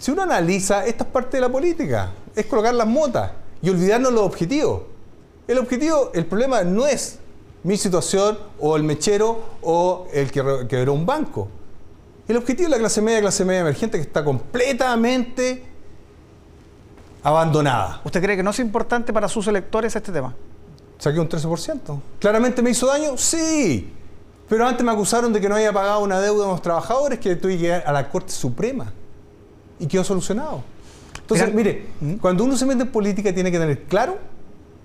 si 0.05 0.11
uno 0.11 0.21
analiza, 0.21 0.85
esta 0.85 1.05
es 1.05 1.11
parte 1.11 1.39
de 1.39 1.41
la 1.41 1.49
política, 1.49 2.11
es 2.37 2.45
colocar 2.45 2.75
las 2.75 2.87
motas 2.87 3.31
y 3.63 3.71
olvidarnos 3.71 4.13
los 4.13 4.21
objetivos. 4.21 4.83
El 5.49 5.57
objetivo, 5.57 6.11
el 6.13 6.27
problema 6.27 6.63
no 6.63 6.87
es 6.87 7.19
mi 7.63 7.79
situación 7.79 8.39
o 8.61 8.77
el 8.77 8.83
mechero 8.83 9.41
o 9.63 10.07
el 10.13 10.31
que 10.31 10.67
quebró 10.69 10.93
un 10.93 11.07
banco. 11.07 11.49
El 12.29 12.37
objetivo 12.37 12.67
es 12.67 12.73
la 12.73 12.79
clase 12.81 13.01
media, 13.01 13.23
clase 13.23 13.47
media 13.47 13.63
emergente 13.63 13.97
que 13.97 14.03
está 14.03 14.23
completamente 14.23 15.65
abandonada. 17.23 18.03
¿Usted 18.05 18.23
cree 18.23 18.37
que 18.37 18.43
no 18.43 18.51
es 18.51 18.59
importante 18.59 19.11
para 19.11 19.27
sus 19.27 19.47
electores 19.47 19.97
este 19.97 20.13
tema? 20.13 20.35
Saqué 20.99 21.19
un 21.19 21.31
13%. 21.31 21.99
¿Claramente 22.19 22.61
me 22.61 22.69
hizo 22.69 22.89
daño? 22.89 23.17
Sí. 23.17 23.91
Pero 24.51 24.67
antes 24.67 24.85
me 24.85 24.93
acusaron 24.93 25.33
de 25.33 25.41
que 25.41 25.49
no 25.49 25.55
había 25.55 25.73
pagado 25.73 26.01
una 26.01 26.21
deuda 26.21 26.45
a 26.45 26.49
los 26.49 26.61
trabajadores 26.61 27.19
que 27.19 27.37
tuve 27.37 27.57
que 27.57 27.65
ir 27.65 27.73
a 27.73 27.91
la 27.91 28.11
Corte 28.11 28.33
Suprema 28.33 28.93
y 29.79 29.87
quedó 29.87 30.05
solucionado. 30.05 30.63
Entonces, 31.21 31.55
mire, 31.55 31.87
¿Mm? 32.01 32.15
cuando 32.15 32.45
uno 32.45 32.57
se 32.57 32.67
mete 32.67 32.83
en 32.83 32.93
política 32.93 33.33
tiene 33.33 33.51
que 33.51 33.59
tener 33.59 33.83
claro 33.85 34.19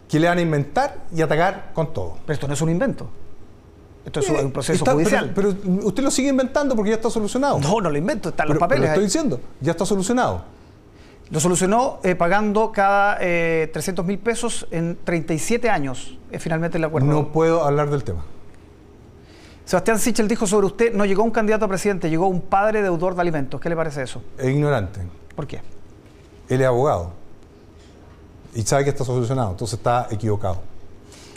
que 0.08 0.20
le 0.20 0.28
van 0.28 0.38
a 0.38 0.42
inventar 0.42 1.04
y 1.16 1.22
atacar 1.22 1.72
con 1.74 1.94
todo. 1.94 2.18
Pero 2.26 2.34
esto 2.34 2.48
no 2.48 2.54
es 2.54 2.62
un 2.62 2.70
invento. 2.70 3.10
Esto 4.06 4.22
es 4.22 4.30
un 4.30 4.52
proceso 4.52 4.86
judicial. 4.86 5.32
Pero, 5.36 5.54
usted 5.84 6.04
lo 6.04 6.10
sigue 6.10 6.30
inventando 6.30 6.76
porque 6.76 6.90
ya 6.90 6.96
está 6.96 7.10
solucionado. 7.10 7.60
No, 7.60 7.80
no 7.82 7.90
lo 7.90 7.98
invento, 7.98 8.30
están 8.30 8.48
los 8.48 8.58
papeles. 8.58 8.82
Pero 8.82 8.94
estoy 8.94 9.04
diciendo, 9.06 9.42
ya 9.60 9.72
está 9.72 9.86
solucionado. 9.86 10.44
Lo 11.30 11.40
solucionó 11.40 12.00
eh, 12.04 12.16
pagando 12.16 12.72
cada 12.72 13.18
300 13.18 14.04
eh, 14.04 14.08
mil 14.08 14.18
pesos 14.18 14.66
en 14.72 14.98
37 15.04 15.70
años, 15.70 16.18
es 16.32 16.42
finalmente 16.42 16.80
el 16.80 16.84
acuerdo. 16.86 17.08
No 17.08 17.32
puedo 17.32 17.64
hablar 17.64 17.92
del 17.92 18.04
tema. 18.04 18.24
Sebastián 19.70 20.00
Sichel 20.00 20.28
dijo 20.28 20.48
sobre 20.48 20.66
usted, 20.66 20.94
no 20.96 21.06
llegó 21.06 21.22
un 21.22 21.30
candidato 21.30 21.66
a 21.66 21.68
presidente, 21.68 22.10
llegó 22.10 22.26
un 22.26 22.42
padre 22.42 22.82
deudor 22.82 23.14
de 23.14 23.22
alimentos. 23.22 23.62
¿Qué 23.62 23.70
le 23.70 23.76
parece 23.76 24.02
eso? 24.02 24.24
Es 24.36 24.48
ignorante. 24.48 25.00
¿Por 25.36 25.46
qué? 25.46 25.62
Él 26.50 26.62
es 26.62 26.66
abogado 26.66 27.12
y 28.56 28.64
sabe 28.64 28.84
que 28.84 28.90
está 28.90 29.06
solucionado, 29.06 29.52
entonces 29.52 29.78
está 29.78 30.08
equivocado. 30.10 30.60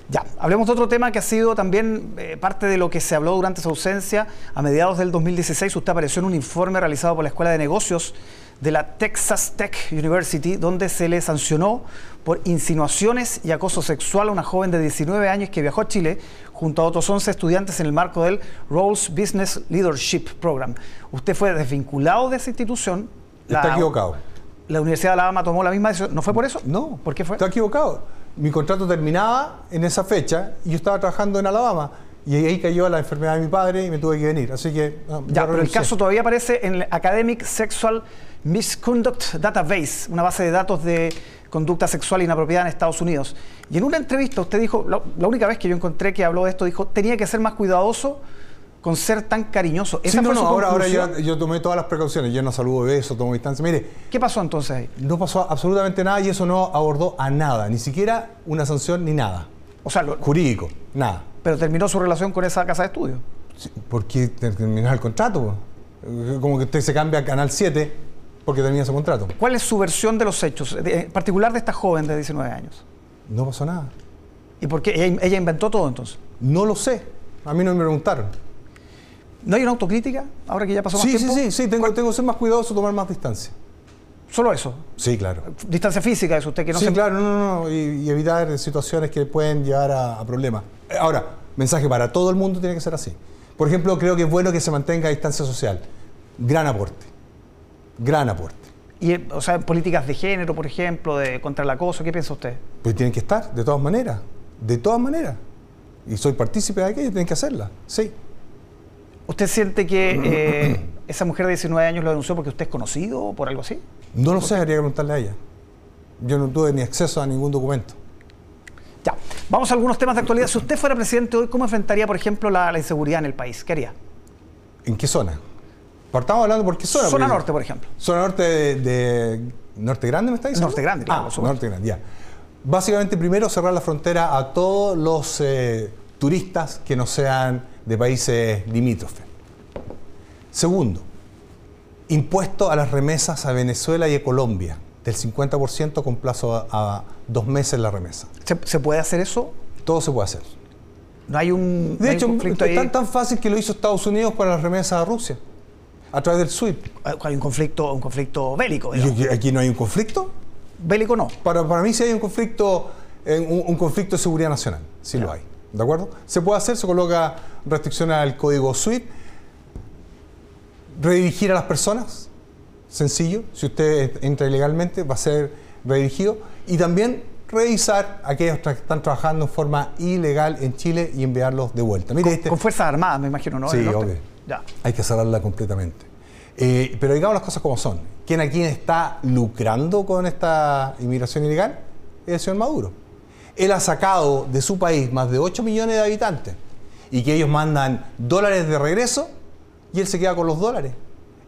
Ya, 0.09 0.25
hablemos 0.38 0.66
de 0.66 0.73
otro 0.73 0.88
tema 0.88 1.12
que 1.12 1.18
ha 1.18 1.23
sido 1.23 1.55
también 1.55 2.14
eh, 2.16 2.38
parte 2.40 2.64
de 2.64 2.79
lo 2.79 2.88
que 2.88 3.01
se 3.01 3.14
habló 3.14 3.35
durante 3.35 3.61
su 3.61 3.68
ausencia. 3.68 4.27
A 4.55 4.62
mediados 4.62 4.97
del 4.97 5.12
2016 5.12 5.77
usted 5.77 5.92
apareció 5.92 6.21
en 6.21 6.25
un 6.25 6.35
informe 6.35 6.81
realizado 6.81 7.14
por 7.14 7.25
la 7.25 7.29
Escuela 7.29 7.51
de 7.51 7.59
Negocios 7.59 8.14
de 8.62 8.70
la 8.70 8.96
Texas 8.96 9.55
Tech 9.57 9.77
University, 9.90 10.57
donde 10.57 10.88
se 10.88 11.09
le 11.09 11.20
sancionó 11.20 11.83
por 12.22 12.40
insinuaciones 12.44 13.40
y 13.42 13.51
acoso 13.51 13.83
sexual 13.83 14.29
a 14.29 14.33
una 14.33 14.44
joven 14.44 14.70
de 14.70 14.79
19 14.79 15.29
años 15.29 15.51
que 15.51 15.62
viajó 15.62 15.81
a 15.81 15.88
Chile 15.88 16.20
junto 16.53 16.83
a 16.83 16.85
otros 16.85 17.11
11 17.11 17.29
estudiantes 17.33 17.81
en 17.81 17.87
el 17.87 17.92
marco 17.92 18.22
del 18.22 18.40
Rolls 18.70 19.11
Business 19.11 19.62
Leadership 19.68 20.27
Program. 20.40 20.77
Usted 21.11 21.35
fue 21.35 21.53
desvinculado 21.53 22.31
de 22.31 22.37
esa 22.37 22.51
institución. 22.51 23.11
Está 23.48 23.72
equivocado. 23.72 24.14
¿La 24.68 24.81
Universidad 24.81 25.11
de 25.11 25.14
Alabama 25.14 25.42
tomó 25.42 25.64
la 25.64 25.72
misma 25.72 25.88
decisión? 25.88 26.14
¿No 26.14 26.22
fue 26.22 26.33
por 26.33 26.44
eso? 26.44 26.61
No. 26.64 27.01
¿Por 27.03 27.16
qué 27.16 27.25
fue? 27.25 27.35
Está 27.35 27.46
equivocado. 27.46 28.05
Mi 28.37 28.53
contrato 28.53 28.87
terminaba 28.87 29.62
en 29.72 29.83
esa 29.83 30.05
fecha 30.05 30.53
y 30.64 30.70
yo 30.70 30.77
estaba 30.77 31.01
trabajando 31.01 31.40
en 31.40 31.48
Alabama. 31.48 31.90
Y 32.25 32.37
ahí 32.37 32.61
cayó 32.61 32.88
la 32.88 33.01
enfermedad 33.01 33.35
de 33.35 33.40
mi 33.40 33.48
padre 33.48 33.85
y 33.85 33.90
me 33.90 33.98
tuve 33.98 34.20
que 34.20 34.27
venir. 34.27 34.53
Así 34.53 34.72
que. 34.72 35.01
ya, 35.27 35.44
pero 35.48 35.61
el 35.61 35.70
caso 35.70 35.96
todavía 35.96 36.20
aparece 36.20 36.61
en 36.62 36.77
el 36.77 36.87
Academic 36.88 37.42
Sexual 37.42 38.05
Misconduct 38.45 39.35
Database, 39.35 40.11
una 40.11 40.23
base 40.23 40.45
de 40.45 40.51
datos 40.51 40.83
de 40.83 41.15
conducta 41.49 41.87
sexual 41.87 42.23
inapropiada 42.23 42.63
en 42.63 42.69
Estados 42.69 43.01
Unidos. 43.01 43.37
Y 43.71 43.79
en 43.79 43.85
una 43.85 43.99
entrevista 43.99 44.41
usted 44.41 44.59
dijo, 44.61 44.87
la, 44.89 45.27
única 45.27 45.47
vez 45.47 45.59
que 45.59 45.69
yo 45.69 45.77
encontré 45.77 46.13
que 46.13 46.25
habló 46.25 46.45
de 46.45 46.51
esto, 46.51 46.65
dijo, 46.65 46.87
tenía 46.87 47.17
que 47.17 47.27
ser 47.27 47.41
más 47.41 47.53
cuidadoso 47.53 48.21
con 48.81 48.97
ser 48.97 49.23
tan 49.23 49.45
cariñoso. 49.45 50.01
sí, 50.03 50.17
no, 50.17 50.33
no, 50.33 50.41
ahora, 50.41 50.71
ahora 50.71 50.89
yo, 50.89 51.19
yo, 51.21 51.39
tomé 51.39 51.61
todas 51.61 51.77
las 51.77 51.85
precauciones, 51.85 52.33
yo 52.33 52.43
no 52.43 52.51
saludo 52.51 52.83
beso, 52.83 53.15
tomo 53.17 53.33
distancia. 53.33 53.63
Mire. 53.63 53.87
¿Qué 54.11 54.19
pasó 54.19 54.41
entonces 54.41 54.71
ahí? 54.73 54.91
No 54.99 55.19
pasó 55.19 55.47
absolutamente 55.49 56.03
nada 56.03 56.21
y 56.21 56.31
eso 56.31 56.45
no 56.47 56.71
abordó 56.75 57.15
a 57.17 57.31
nada, 57.31 57.69
ni 57.69 57.79
siquiera 57.79 58.31
una 58.47 58.67
sanción 58.67 59.05
ni 59.05 59.13
nada. 59.13 59.47
O 59.85 59.91
sea, 59.91 60.03
lo, 60.03 60.17
jurídico, 60.17 60.69
nada. 60.95 61.23
Pero 61.45 61.59
terminó 61.59 61.87
su 61.87 62.01
relación 62.01 62.33
con 62.33 62.45
esa 62.45 62.67
casa 62.67 62.83
de 62.83 62.87
estudio. 62.89 63.19
Sí, 63.57 63.71
¿Por 63.89 64.07
qué 64.07 64.29
terminó 64.29 64.93
el 64.93 65.01
contrato? 65.01 65.55
Como 66.41 66.59
que 66.59 66.65
usted 66.65 66.81
se 66.81 66.93
cambia 66.93 67.21
a 67.21 67.25
Canal 67.25 67.51
7 67.51 68.12
porque 68.45 68.63
tenía 68.63 68.83
ese 68.83 68.93
contrato. 68.93 69.29
¿Cuál 69.39 69.55
es 69.55 69.63
su 69.63 69.79
versión 69.79 70.19
de 70.19 70.25
los 70.25 70.43
hechos, 70.43 70.77
en 70.85 71.11
particular 71.11 71.53
de 71.53 71.59
esta 71.59 71.73
joven 71.73 72.07
de 72.07 72.17
19 72.17 72.51
años? 72.51 72.85
No 73.29 73.47
pasó 73.47 73.65
nada. 73.65 73.89
¿Y 74.61 74.67
por 74.67 74.83
qué? 74.83 74.93
¿Ella, 75.05 75.19
ella 75.23 75.37
inventó 75.39 75.71
todo 75.71 75.89
entonces? 75.89 76.19
No 76.41 76.65
lo 76.65 76.75
sé. 76.77 77.03
A 77.45 77.55
mí 77.55 77.65
no 77.65 77.73
me 77.73 77.81
preguntaron. 77.81 78.27
¿No 79.45 79.57
hay 79.57 79.63
una 79.63 79.73
autocrítica 79.73 80.25
ahora 80.47 80.67
que 80.67 80.75
ya 80.75 80.83
pasó 80.83 80.99
más 80.99 81.07
sí, 81.07 81.17
tiempo? 81.17 81.35
Sí, 81.35 81.51
sí, 81.51 81.63
sí, 81.65 81.69
tengo, 81.69 81.93
tengo 81.93 82.11
que 82.11 82.15
ser 82.15 82.25
más 82.25 82.37
cuidadoso, 82.37 82.75
tomar 82.75 82.93
más 82.93 83.09
distancia. 83.09 83.53
¿Solo 84.31 84.53
eso? 84.53 84.75
Sí, 84.97 85.19
claro. 85.19 85.43
Distancia 85.69 86.01
física 86.01 86.37
es 86.37 86.47
usted 86.47 86.65
que 86.65 86.73
no 86.73 86.79
Sí, 86.79 86.87
se... 86.87 86.93
claro, 86.93 87.15
no, 87.15 87.21
no, 87.21 87.61
no. 87.65 87.71
Y, 87.71 88.03
y 88.03 88.11
evitar 88.11 88.59
situaciones 88.59 89.11
que 89.11 89.27
pueden 89.27 89.65
llevar 89.65 89.91
a, 89.91 90.21
a, 90.21 90.25
problemas. 90.25 90.63
Ahora, 90.99 91.27
mensaje 91.57 91.89
para 91.89 92.13
todo 92.13 92.31
el 92.31 92.37
mundo 92.37 92.61
tiene 92.61 92.75
que 92.75 92.81
ser 92.81 92.95
así. 92.95 93.13
Por 93.57 93.69
ejemplo, 93.69 93.99
creo 93.99 94.17
que 94.17 94.23
es 94.23 94.31
bueno 94.31 94.51
que 94.53 94.61
se 94.61 94.71
mantenga 94.71 95.09
distancia 95.09 95.45
social. 95.45 95.83
Gran 96.39 96.67
aporte. 96.67 97.12
Gran 97.99 98.29
aporte. 98.29 98.57
Y, 99.01 99.17
o 99.33 99.41
sea, 99.41 99.59
políticas 99.59 100.07
de 100.07 100.15
género, 100.15 100.55
por 100.55 100.65
ejemplo, 100.65 101.19
de 101.19 101.41
contra 101.41 101.65
el 101.65 101.71
acoso, 101.71 102.05
¿qué 102.05 102.13
piensa 102.13 102.33
usted? 102.33 102.55
Pues 102.83 102.95
tienen 102.95 103.13
que 103.13 103.19
estar, 103.19 103.53
de 103.53 103.65
todas 103.65 103.81
maneras. 103.81 104.21
De 104.61 104.79
todas 104.79 105.01
maneras. 105.01 105.35
Y 106.07 106.17
soy 106.17 106.33
partícipe 106.35 106.81
de 106.81 106.87
aquello, 106.87 107.09
tienen 107.09 107.27
que 107.27 107.33
hacerla. 107.33 107.71
Sí. 107.87 108.13
¿Usted 109.27 109.47
siente 109.49 109.87
que 109.87 110.21
eh, 110.25 110.87
esa 111.09 111.25
mujer 111.25 111.47
de 111.47 111.51
19 111.51 111.85
años 111.87 112.05
lo 112.05 112.11
denunció 112.11 112.37
porque 112.37 112.51
usted 112.51 112.67
es 112.67 112.71
conocido 112.71 113.25
o 113.25 113.35
por 113.35 113.49
algo 113.49 113.63
así? 113.63 113.81
No 114.15 114.35
lo 114.35 114.41
sé, 114.41 114.55
habría 114.55 114.77
que 114.77 114.81
preguntarle 114.81 115.13
a 115.13 115.19
ella. 115.19 115.35
Yo 116.21 116.39
no 116.39 116.49
tuve 116.49 116.73
ni 116.73 116.83
acceso 116.83 117.21
a 117.21 117.27
ningún 117.27 117.51
documento. 117.51 117.95
Ya, 119.03 119.17
vamos 119.51 119.69
a 119.73 119.75
algunos 119.75 119.99
temas 119.99 120.15
de 120.15 120.21
actualidad. 120.21 120.47
Si 120.47 120.59
usted 120.59 120.77
fuera 120.77 120.95
presidente 120.95 121.37
hoy, 121.37 121.49
¿cómo 121.49 121.65
enfrentaría, 121.65 122.07
por 122.07 122.15
ejemplo, 122.15 122.51
la, 122.51 122.71
la 122.71 122.79
inseguridad 122.79 123.19
en 123.19 123.27
el 123.27 123.35
país? 123.35 123.65
¿Qué 123.65 123.73
haría? 123.73 123.93
¿En 124.85 124.97
qué 124.97 125.09
zona? 125.09 125.41
Partamos 126.12 126.42
hablando 126.44 126.64
por 126.64 126.77
qué 126.79 126.87
zona. 126.87 127.27
Norte, 127.27 127.51
por 127.51 127.62
ejemplo. 127.62 127.88
Zona 127.98 128.20
norte 128.20 128.42
de, 128.42 128.75
de- 128.77 129.53
Norte 129.77 130.07
Grande, 130.07 130.31
¿me 130.31 130.37
está 130.37 130.48
diciendo? 130.48 130.68
Norte 130.68 130.83
Grande, 130.83 131.05
claro, 131.07 131.29
Ah. 131.35 131.40
Norte 131.40 131.68
Grande, 131.68 131.88
ya. 131.88 131.98
Básicamente, 132.64 133.16
primero 133.16 133.48
cerrar 133.48 133.72
la 133.72 133.81
frontera 133.81 134.37
a 134.37 134.53
todos 134.53 134.96
los 134.96 135.40
eh, 135.40 135.90
turistas 136.18 136.81
que 136.85 136.94
no 136.94 137.07
sean 137.07 137.64
de 137.87 137.98
países 137.98 138.66
limítrofes. 138.68 139.25
Segundo, 140.51 141.01
impuesto 142.09 142.70
a 142.70 142.77
las 142.77 142.90
remesas 142.90 143.46
a 143.46 143.53
Venezuela 143.53 144.07
y 144.09 144.14
a 144.14 144.22
Colombia, 144.22 144.77
del 145.05 145.14
50% 145.16 146.05
con 146.05 146.16
plazo 146.16 146.55
a, 146.55 146.66
a 146.70 147.05
dos 147.27 147.46
meses 147.46 147.81
la 147.81 147.90
remesa. 147.90 148.29
¿Se, 148.44 148.57
se 148.64 148.79
puede 148.79 149.01
hacer 149.01 149.20
eso? 149.20 149.53
Todo 149.85 150.01
se 150.01 150.12
puede 150.12 150.25
hacer. 150.27 150.42
No 151.29 151.38
hay 151.38 151.51
un, 151.51 151.96
De 151.98 152.12
hecho, 152.12 152.29
es 152.40 152.75
tan, 152.75 152.92
tan 152.92 153.07
fácil 153.07 153.38
que 153.38 153.48
lo 153.48 153.57
hizo 153.57 153.72
Estados 153.72 154.07
Unidos 154.07 154.35
para 154.35 154.51
las 154.51 154.62
remesas 154.62 154.92
a 155.01 155.05
Rusia, 155.05 155.38
a 156.12 156.20
través 156.22 156.40
del 156.40 156.51
SWIFT. 156.51 156.87
Hay 157.25 157.35
un 157.35 157.40
conflicto, 157.40 157.92
un 157.92 158.01
conflicto 158.01 158.57
bélico. 158.57 158.94
¿Y 158.94 159.01
digamos. 159.01 159.35
aquí- 159.35 159.51
no 159.53 159.61
hay 159.61 159.68
un 159.68 159.75
conflicto? 159.75 160.31
Bélico 160.79 161.16
no. 161.16 161.29
Para, 161.42 161.66
para 161.66 161.83
mí 161.83 161.92
sí 161.94 162.03
hay 162.05 162.12
un 162.12 162.18
conflicto, 162.18 162.90
eh, 163.25 163.38
un, 163.38 163.64
un 163.66 163.77
conflicto 163.77 164.16
de 164.16 164.22
seguridad 164.22 164.48
nacional, 164.51 164.81
sí 165.01 165.18
lo 165.18 165.31
hay, 165.33 165.40
¿de 165.72 165.83
acuerdo? 165.83 166.11
Se 166.27 166.40
puede 166.42 166.59
hacer, 166.59 166.77
se 166.77 166.87
coloca 166.87 167.37
restricción 167.64 168.11
al 168.11 168.37
código 168.37 168.75
SWIFT, 168.75 169.05
redirigir 171.01 171.51
a 171.51 171.55
las 171.55 171.64
personas, 171.64 172.29
sencillo, 172.88 173.44
si 173.53 173.66
usted 173.66 174.22
entra 174.22 174.46
ilegalmente 174.46 175.03
va 175.05 175.14
a 175.14 175.18
ser 175.18 175.53
redirigido, 175.85 176.38
y 176.66 176.77
también 176.77 177.22
revisar 177.48 178.20
a 178.25 178.31
aquellos 178.33 178.59
que 178.59 178.70
están 178.70 179.03
trabajando 179.03 179.44
en 179.44 179.51
forma 179.51 179.92
ilegal 179.98 180.59
en 180.61 180.75
Chile 180.77 181.11
y 181.14 181.22
enviarlos 181.22 181.75
de 181.75 181.83
vuelta. 181.83 182.14
Mire, 182.14 182.25
Con, 182.25 182.33
este, 182.33 182.48
con 182.48 182.59
Fuerzas 182.59 182.87
Armadas, 182.88 183.20
me 183.20 183.29
imagino, 183.29 183.59
¿no? 183.59 183.68
Sí, 183.68 183.87
obvio. 183.87 184.16
Hay 184.83 184.93
que 184.93 185.03
cerrarla 185.03 185.41
completamente. 185.41 186.07
Eh, 186.57 186.97
pero 187.01 187.15
digamos 187.15 187.35
las 187.35 187.43
cosas 187.43 187.63
como 187.63 187.77
son. 187.77 188.01
¿Quién 188.27 188.41
aquí 188.41 188.63
está 188.63 189.19
lucrando 189.23 190.05
con 190.05 190.27
esta 190.27 190.95
inmigración 191.01 191.45
ilegal? 191.45 191.81
Es 192.27 192.35
el 192.35 192.41
señor 192.41 192.59
Maduro. 192.59 192.93
Él 193.57 193.73
ha 193.73 193.81
sacado 193.81 194.47
de 194.51 194.63
su 194.63 194.79
país 194.79 195.13
más 195.13 195.31
de 195.31 195.39
8 195.39 195.63
millones 195.63 195.97
de 195.97 196.03
habitantes 196.03 196.55
y 197.11 197.23
que 197.23 197.35
ellos 197.35 197.49
mandan 197.49 198.07
dólares 198.17 198.67
de 198.69 198.79
regreso 198.79 199.29
y 199.93 200.01
él 200.01 200.07
se 200.07 200.19
queda 200.19 200.35
con 200.35 200.47
los 200.47 200.59
dólares. 200.59 200.93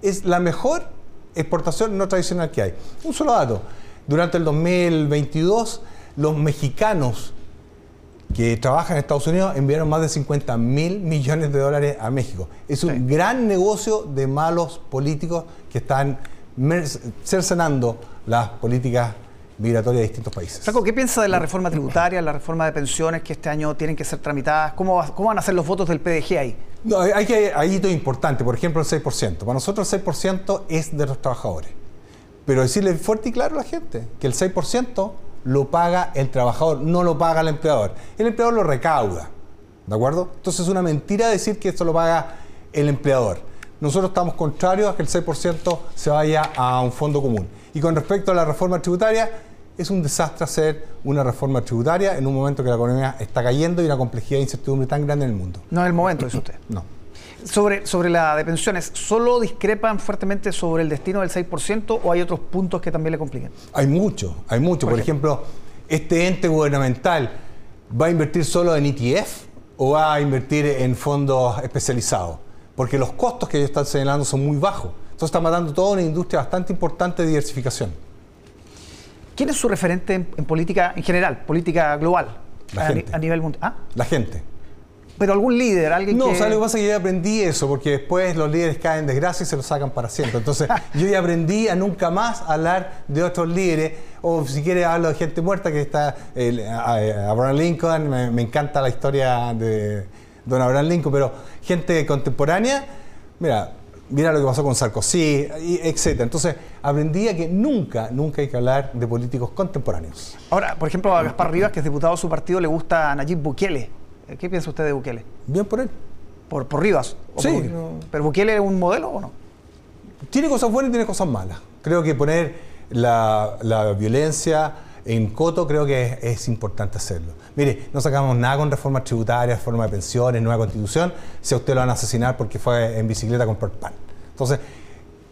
Es 0.03 0.25
la 0.25 0.39
mejor 0.39 0.89
exportación 1.35 1.97
no 1.97 2.09
tradicional 2.09 2.51
que 2.51 2.63
hay. 2.63 2.75
Un 3.05 3.15
solo 3.15 3.33
dato. 3.33 3.63
Durante 4.07 4.37
el 4.37 4.45
2022, 4.45 5.81
los 6.17 6.37
mexicanos 6.37 7.33
que 8.35 8.57
trabajan 8.57 8.97
en 8.97 9.01
Estados 9.01 9.27
Unidos 9.27 9.57
enviaron 9.57 9.89
más 9.89 10.01
de 10.03 10.09
50 10.09 10.57
mil 10.59 11.01
millones 11.01 11.53
de 11.53 11.59
dólares 11.61 11.97
a 12.01 12.11
México. 12.11 12.49
Es 12.69 12.83
un 12.85 12.93
Sí. 12.95 13.03
gran 13.07 13.47
negocio 13.49 14.03
de 14.03 14.27
malos 14.27 14.81
políticos 14.91 15.45
que 15.71 15.79
están 15.79 16.19
cercenando 17.23 17.99
las 18.27 18.49
políticas 18.51 19.15
migratorias 19.59 20.01
de 20.01 20.09
distintos 20.09 20.35
países. 20.35 20.61
Franco, 20.65 20.83
¿qué 20.83 20.93
piensa 20.93 21.23
de 21.23 21.29
la 21.29 21.39
reforma 21.39 21.71
tributaria, 21.71 22.21
la 22.21 22.33
reforma 22.33 22.65
de 22.67 22.73
pensiones 22.73 23.23
que 23.23 23.35
este 23.35 23.49
año 23.49 23.77
tienen 23.77 23.95
que 23.95 24.05
ser 24.05 24.19
tramitadas? 24.19 24.73
¿Cómo, 24.75 24.97
va- 24.97 25.15
cómo 25.15 25.29
van 25.29 25.39
a 25.39 25.43
ser 25.43 25.55
los 25.55 25.67
votos 25.67 25.89
del 25.89 26.01
PDG 26.01 26.39
ahí? 26.39 26.57
No, 26.83 26.99
hay 27.01 27.25
que 27.25 27.53
hay 27.55 27.75
hitos 27.77 27.91
importantes, 27.91 28.45
por 28.45 28.55
ejemplo 28.55 28.83
el 28.83 28.87
6%. 28.87 29.39
Para 29.47 29.55
nosotros 29.55 29.91
el 29.93 30.03
6% 30.05 30.65
es 30.69 30.97
de 30.97 31.07
los 31.07 31.23
trabajadores. 31.23 31.71
Pero 32.45 32.61
decirle 32.63 32.95
fuerte 32.95 33.31
y 33.31 33.33
claro 33.33 33.55
a 33.55 33.59
la 33.59 33.65
gente 33.65 34.07
que 34.21 34.27
el 34.27 34.35
6% 34.35 35.13
lo 35.45 35.71
paga 35.71 36.11
el 36.15 36.31
trabajador, 36.31 36.81
no 36.81 37.03
lo 37.03 37.17
paga 37.17 37.43
el 37.43 37.49
empleador. 37.49 37.93
El 38.19 38.27
empleador 38.27 38.55
lo 38.55 38.63
recauda, 38.63 39.31
¿de 39.87 39.95
acuerdo? 39.95 40.31
Entonces 40.37 40.63
es 40.63 40.69
una 40.69 40.83
mentira 40.83 41.29
decir 41.29 41.59
que 41.59 41.69
esto 41.69 41.85
lo 41.85 41.93
paga 41.93 42.37
el 42.73 42.89
empleador. 42.89 43.39
Nosotros 43.81 44.11
estamos 44.11 44.35
contrarios 44.35 44.91
a 44.91 44.97
que 44.97 45.03
el 45.03 45.09
6% 45.09 45.79
se 45.95 46.11
vaya 46.11 46.51
a 46.57 46.81
un 46.81 46.93
fondo 46.93 47.21
común. 47.21 47.47
Y 47.75 47.81
con 47.81 47.95
respecto 47.95 48.33
a 48.33 48.35
la 48.35 48.45
reforma 48.45 48.81
tributaria, 48.81 49.31
es 49.77 49.91
un 49.91 50.03
desastre 50.03 50.45
hacer 50.45 50.87
una 51.03 51.23
reforma 51.23 51.61
tributaria 51.61 52.17
en 52.17 52.27
un 52.27 52.35
momento 52.35 52.63
que 52.63 52.69
la 52.69 52.77
economía 52.77 53.17
está 53.19 53.43
cayendo 53.43 53.83
y 53.83 53.87
una 53.87 53.97
complejidad 53.97 54.39
e 54.39 54.43
incertidumbre 54.43 54.87
tan 54.87 55.05
grande 55.05 55.25
en 55.27 55.33
el 55.33 55.37
mundo. 55.37 55.61
No 55.71 55.83
es 55.83 55.87
el 55.89 55.93
momento, 55.93 56.25
dice 56.25 56.39
usted. 56.39 56.55
No. 56.69 56.85
Sobre, 57.45 57.87
sobre 57.87 58.09
la 58.09 58.35
de 58.37 58.45
pensiones, 58.45 58.91
¿solo 58.95 59.39
discrepan 59.39 60.01
fuertemente 60.01 60.51
sobre 60.51 60.83
el 60.83 60.89
destino 60.89 61.21
del 61.21 61.29
6% 61.31 62.01
o 62.03 62.11
hay 62.11 62.23
otros 62.23 62.41
puntos 62.41 62.81
que 62.81 62.91
también 62.91 63.13
le 63.13 63.19
compliquen? 63.19 63.51
Hay 63.75 63.87
mucho, 63.87 64.45
hay 64.49 64.61
mucho. 64.61 64.89
Por 64.89 64.99
ejemplo, 64.99 65.43
este 65.89 66.27
ente 66.27 66.49
gubernamental 66.49 67.31
va 68.01 68.07
a 68.07 68.11
invertir 68.11 68.45
solo 68.47 68.75
en 68.75 68.87
ETF 68.87 69.45
o 69.77 69.91
va 69.91 70.15
a 70.15 70.21
invertir 70.23 70.65
en 70.65 70.97
fondos 70.97 71.63
especializados, 71.63 72.39
porque 72.75 72.99
los 72.99 73.13
costos 73.13 73.49
que 73.49 73.59
ellos 73.59 73.69
están 73.71 73.85
señalando 73.85 74.25
son 74.25 74.45
muy 74.47 74.57
bajos. 74.57 74.93
Entonces 75.07 75.27
está 75.27 75.41
matando 75.41 75.73
toda 75.75 75.93
una 75.93 76.03
industria 76.03 76.41
bastante 76.41 76.73
importante 76.73 77.23
de 77.23 77.29
diversificación. 77.29 77.93
¿Quién 79.37 79.51
es 79.51 79.57
su 79.57 79.69
referente 79.69 80.15
en, 80.15 80.29
en 80.37 80.45
política 80.45 80.93
en 80.97 81.03
general, 81.03 81.45
política 81.45 81.97
global? 81.97 82.29
La 82.73 82.87
a, 82.87 82.89
ni- 82.89 82.95
gente. 82.97 83.15
a 83.15 83.19
nivel 83.19 83.41
mundial. 83.43 83.61
Ah, 83.63 83.75
La 83.95 84.05
gente. 84.05 84.43
Pero 85.19 85.33
algún 85.33 85.57
líder, 85.57 85.93
alguien 85.93 86.19
No, 86.19 86.31
que... 86.31 86.37
¿sabes 86.37 86.53
lo 86.53 86.59
que 86.61 86.65
pasa? 86.65 86.79
Que 86.79 86.85
yo 86.85 86.91
ya 86.91 86.97
aprendí 86.97 87.41
eso, 87.41 87.69
porque 87.69 87.91
después 87.91 88.37
los 88.37 88.51
líderes 88.51 88.79
caen 88.79 89.01
en 89.01 89.07
desgracia 89.07 89.45
y 89.45 89.47
se 89.47 89.57
los 89.57 89.67
sacan 89.67 89.91
para 89.91 90.09
siempre. 90.09 90.39
Entonces, 90.39 90.69
yo 90.95 91.07
ya 91.07 91.19
aprendí 91.19 91.69
a 91.69 91.75
nunca 91.75 92.11
más 92.11 92.43
hablar 92.47 93.05
de 93.09 93.23
otros 93.23 93.49
líderes, 93.49 93.93
o 94.23 94.45
si 94.47 94.63
quieres 94.63 94.87
hablo 94.87 95.09
de 95.09 95.15
gente 95.15 95.41
muerta, 95.41 95.71
que 95.71 95.81
está 95.81 96.17
Abraham 96.35 97.57
Lincoln, 97.57 98.09
me, 98.09 98.31
me 98.31 98.43
encanta 98.43 98.81
la 98.81 98.89
historia 98.89 99.55
de 99.55 100.07
don 100.45 100.61
Abraham 100.61 100.87
Lincoln, 100.87 101.13
pero 101.13 101.33
gente 101.63 102.05
contemporánea, 102.07 102.85
mira, 103.39 103.73
mira 104.11 104.33
lo 104.33 104.41
que 104.41 104.47
pasó 104.47 104.63
con 104.63 104.75
Sarkozy, 104.75 105.49
etc. 105.83 106.21
Entonces, 106.21 106.55
aprendí 106.83 107.29
a 107.29 107.37
que 107.37 107.49
nunca, 107.49 108.09
nunca 108.11 108.43
hay 108.43 108.49
que 108.49 108.57
hablar 108.57 108.93
de 108.93 109.07
políticos 109.07 109.51
contemporáneos. 109.51 110.37
Ahora, 110.51 110.77
por 110.77 110.89
ejemplo, 110.89 111.17
a 111.17 111.23
Gaspar 111.23 111.51
Rivas, 111.51 111.73
que 111.73 111.81
es 111.81 111.85
diputado 111.85 112.15
de 112.15 112.21
su 112.21 112.29
partido, 112.29 112.61
le 112.61 112.69
gusta 112.69 113.13
a 113.13 113.15
Nayib 113.15 113.39
Bukele. 113.39 113.91
Eh, 114.29 114.37
¿Qué 114.39 114.49
piensa 114.49 114.71
usted 114.71 114.85
de 114.85 114.93
Bukele? 114.93 115.25
Bien 115.47 115.65
por 115.65 115.81
él. 115.81 115.91
¿Por, 116.49 116.67
por 116.67 116.83
Rivas? 116.83 117.17
¿O 117.35 117.43
Sí, 117.43 117.49
por 117.49 117.57
Bukele? 117.57 117.73
no. 117.75 117.91
¿Pero 118.11 118.25
Bukele 118.25 118.55
es 118.55 118.61
un 118.61 118.79
modelo 118.79 119.09
o 119.09 119.21
no? 119.21 119.31
Tiene 120.31 120.49
cosas 120.49 120.71
buenas 120.71 120.89
y 120.89 120.93
tiene 120.93 121.07
cosas 121.07 121.27
malas. 121.29 121.59
Creo 121.83 122.03
que 122.03 122.15
poner 122.15 122.55
la, 122.91 123.57
la 123.63 123.93
violencia 123.93 124.73
en 125.05 125.29
coto 125.31 125.67
creo 125.67 125.85
que 125.85 126.05
es, 126.05 126.25
es 126.25 126.49
importante 126.49 126.97
hacerlo. 126.97 127.33
Mire, 127.57 127.89
no 127.93 128.01
sacamos 128.01 128.37
nada 128.37 128.57
con 128.57 128.71
reforma 128.71 129.05
tributaria, 129.05 129.55
reforma 129.55 129.85
de 129.85 129.91
pensiones, 129.91 130.41
nueva 130.43 130.59
constitución, 130.59 131.13
si 131.43 131.55
a 131.55 131.59
usted 131.59 131.75
lo 131.75 131.81
van 131.81 131.91
a 131.91 131.93
asesinar 131.93 132.37
porque 132.37 132.59
fue 132.59 132.99
en 132.99 133.07
bicicleta 133.07 133.45
a 133.45 133.47
comprar 133.47 133.71
pan. 133.73 133.93
Entonces, 134.31 134.59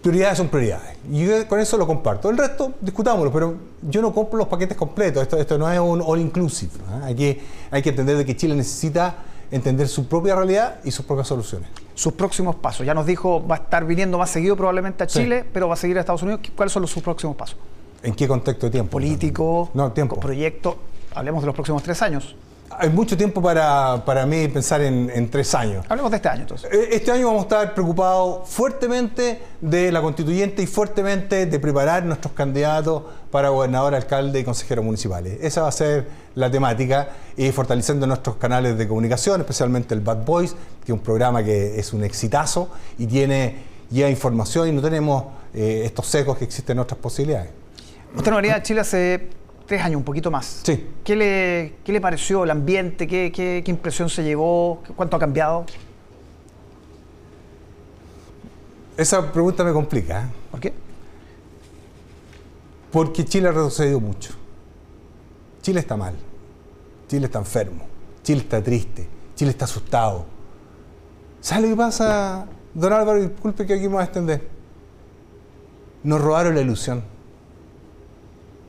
prioridades 0.03 0.39
son 0.39 0.49
prioridades. 0.49 0.97
Y 1.11 1.25
yo 1.25 1.49
con 1.49 1.61
eso 1.61 1.79
lo 1.79 1.87
comparto. 1.87 2.29
El 2.29 2.37
resto, 2.37 2.75
discutámoslo, 2.81 3.33
pero 3.33 3.55
yo 3.83 4.03
no 4.03 4.13
compro 4.13 4.39
los 4.39 4.49
paquetes 4.49 4.77
completos. 4.77 5.23
Esto, 5.23 5.39
esto 5.39 5.57
no 5.57 5.71
es 5.71 5.79
un 5.79 6.03
all 6.05 6.21
inclusive. 6.21 6.73
¿eh? 6.75 7.05
Hay, 7.05 7.15
que, 7.15 7.41
hay 7.71 7.83
que 7.83 7.91
entender 7.91 8.17
de 8.17 8.25
que 8.25 8.37
Chile 8.37 8.55
necesita 8.55 9.17
entender 9.51 9.87
su 9.87 10.07
propia 10.09 10.35
realidad 10.35 10.81
y 10.83 10.91
sus 10.91 11.05
propias 11.05 11.29
soluciones. 11.29 11.69
sus 11.95 12.15
próximos 12.15 12.57
pasos. 12.57 12.87
Ya 12.87 12.95
nos 12.95 13.07
dijo, 13.07 13.47
va 13.47 13.57
a 13.57 13.59
estar 13.59 13.85
viniendo 13.85 14.19
más 14.19 14.31
seguido 14.31 14.57
probablemente 14.57 15.05
a 15.05 15.07
Chile, 15.07 15.45
pero 15.53 15.69
va 15.69 15.75
a 15.75 15.77
seguir 15.77 15.99
a 15.99 16.01
Estados 16.01 16.23
Unidos. 16.23 16.41
¿Cuáles 16.57 16.73
son 16.73 16.83
los, 16.83 16.91
sus 16.91 17.03
próximos 17.03 17.37
pasos? 17.37 17.57
¿En 18.03 18.15
qué 18.15 18.27
contexto 18.27 18.67
de 18.67 18.73
tiempo? 18.73 18.93
Político, 18.93 19.71
no, 19.75 19.93
tiempo. 19.93 20.19
proyecto. 20.19 20.77
Hablemos 21.15 21.43
de 21.43 21.47
los 21.47 21.55
próximos 21.55 21.83
tres 21.83 22.01
años. 22.03 22.35
Hay 22.79 22.91
mucho 22.91 23.17
tiempo 23.17 23.41
para, 23.43 24.03
para 24.05 24.27
mí 24.27 24.49
pensar 24.49 24.81
en, 24.81 25.31
tres 25.31 25.55
años. 25.55 25.85
Hablemos 25.89 26.11
de 26.11 26.17
este 26.17 26.29
año 26.29 26.43
entonces. 26.43 26.73
Eh, 26.73 26.89
este 26.93 27.11
año 27.11 27.27
vamos 27.27 27.41
a 27.41 27.43
estar 27.43 27.75
preocupados 27.75 28.49
fuertemente 28.49 29.41
de 29.61 29.93
la 29.93 30.01
constituyente 30.01 30.63
y 30.63 30.67
fuertemente 30.67 31.47
de 31.47 31.59
preparar 31.59 32.05
nuestros 32.05 32.33
candidatos 32.33 33.03
para 33.31 33.51
gobernador, 33.51 33.95
alcalde 33.95 34.41
y 34.41 34.45
consejeros 34.45 34.85
municipales. 34.85 35.39
Esa 35.41 35.63
va 35.63 35.69
a 35.69 35.73
ser 35.73 36.07
la 36.35 36.51
temática 36.51 37.09
y 37.37 37.51
fortaleciendo 37.51 38.07
nuestros 38.07 38.37
canales 38.37 38.77
de 38.77 38.89
comunicación, 38.89 39.41
especialmente 39.41 39.95
el 39.95 40.01
Bad 40.01 40.25
Boys, 40.25 40.53
que 40.85 40.93
es 40.93 40.99
un 40.99 41.01
programa 41.01 41.43
que 41.43 41.79
es 41.79 41.93
un 41.93 42.05
exitazo 42.05 42.71
y 42.99 43.07
tiene 43.07 43.57
ya 43.91 44.09
información 44.09 44.69
y 44.69 44.73
no 44.73 44.81
tenemos 44.81 45.25
eh, 45.55 45.83
estos 45.85 46.07
secos 46.07 46.39
que 46.39 46.45
existen 46.45 46.77
en 46.77 46.81
otras 46.81 46.99
posibilidades. 46.99 47.51
Usted 48.15 48.31
no 48.31 48.37
venía 48.37 48.57
a 48.57 48.63
Chile 48.63 48.81
hace 48.81 49.31
tres 49.67 49.83
años, 49.83 49.99
un 49.99 50.05
poquito 50.05 50.31
más. 50.31 50.61
Sí. 50.63 50.89
¿Qué 51.05 51.17
le, 51.17 51.75
qué 51.85 51.93
le 51.93 52.01
pareció 52.01 52.45
el 52.45 52.51
ambiente? 52.51 53.07
¿Qué, 53.07 53.33
qué, 53.33 53.63
impresión 53.67 54.09
se 54.09 54.23
llevó? 54.23 54.83
¿Cuánto 54.97 55.17
ha 55.17 55.21
cambiado? 55.21 55.67
Esa 58.97 59.33
pregunta 59.33 59.65
me 59.65 59.73
complica. 59.73 60.23
¿eh? 60.23 60.27
¿Por 60.51 60.61
qué? 60.61 60.73
Porque 62.91 63.25
Chile 63.25 63.49
ha 63.49 63.53
retrocedido 63.53 64.01
mucho. 64.01 64.35
Chile 65.63 65.81
está 65.81 65.97
mal. 65.97 66.15
Chile 67.09 67.27
está 67.27 67.39
enfermo. 67.39 67.87
Chile 68.23 68.41
está 68.41 68.63
triste. 68.63 69.09
Chile 69.35 69.51
está 69.51 69.65
asustado. 69.65 70.27
¿Sabe 71.41 71.63
lo 71.63 71.69
que 71.69 71.77
pasa, 71.77 72.47
don 72.75 72.93
Álvaro? 72.93 73.21
Disculpe 73.21 73.67
que 73.67 73.75
aquí 73.75 73.83
me 73.83 73.95
voy 73.95 74.03
a 74.03 74.05
extender. 74.05 74.49
Nos 76.05 76.21
robaron 76.21 76.55
la 76.55 76.61
ilusión. 76.61 77.12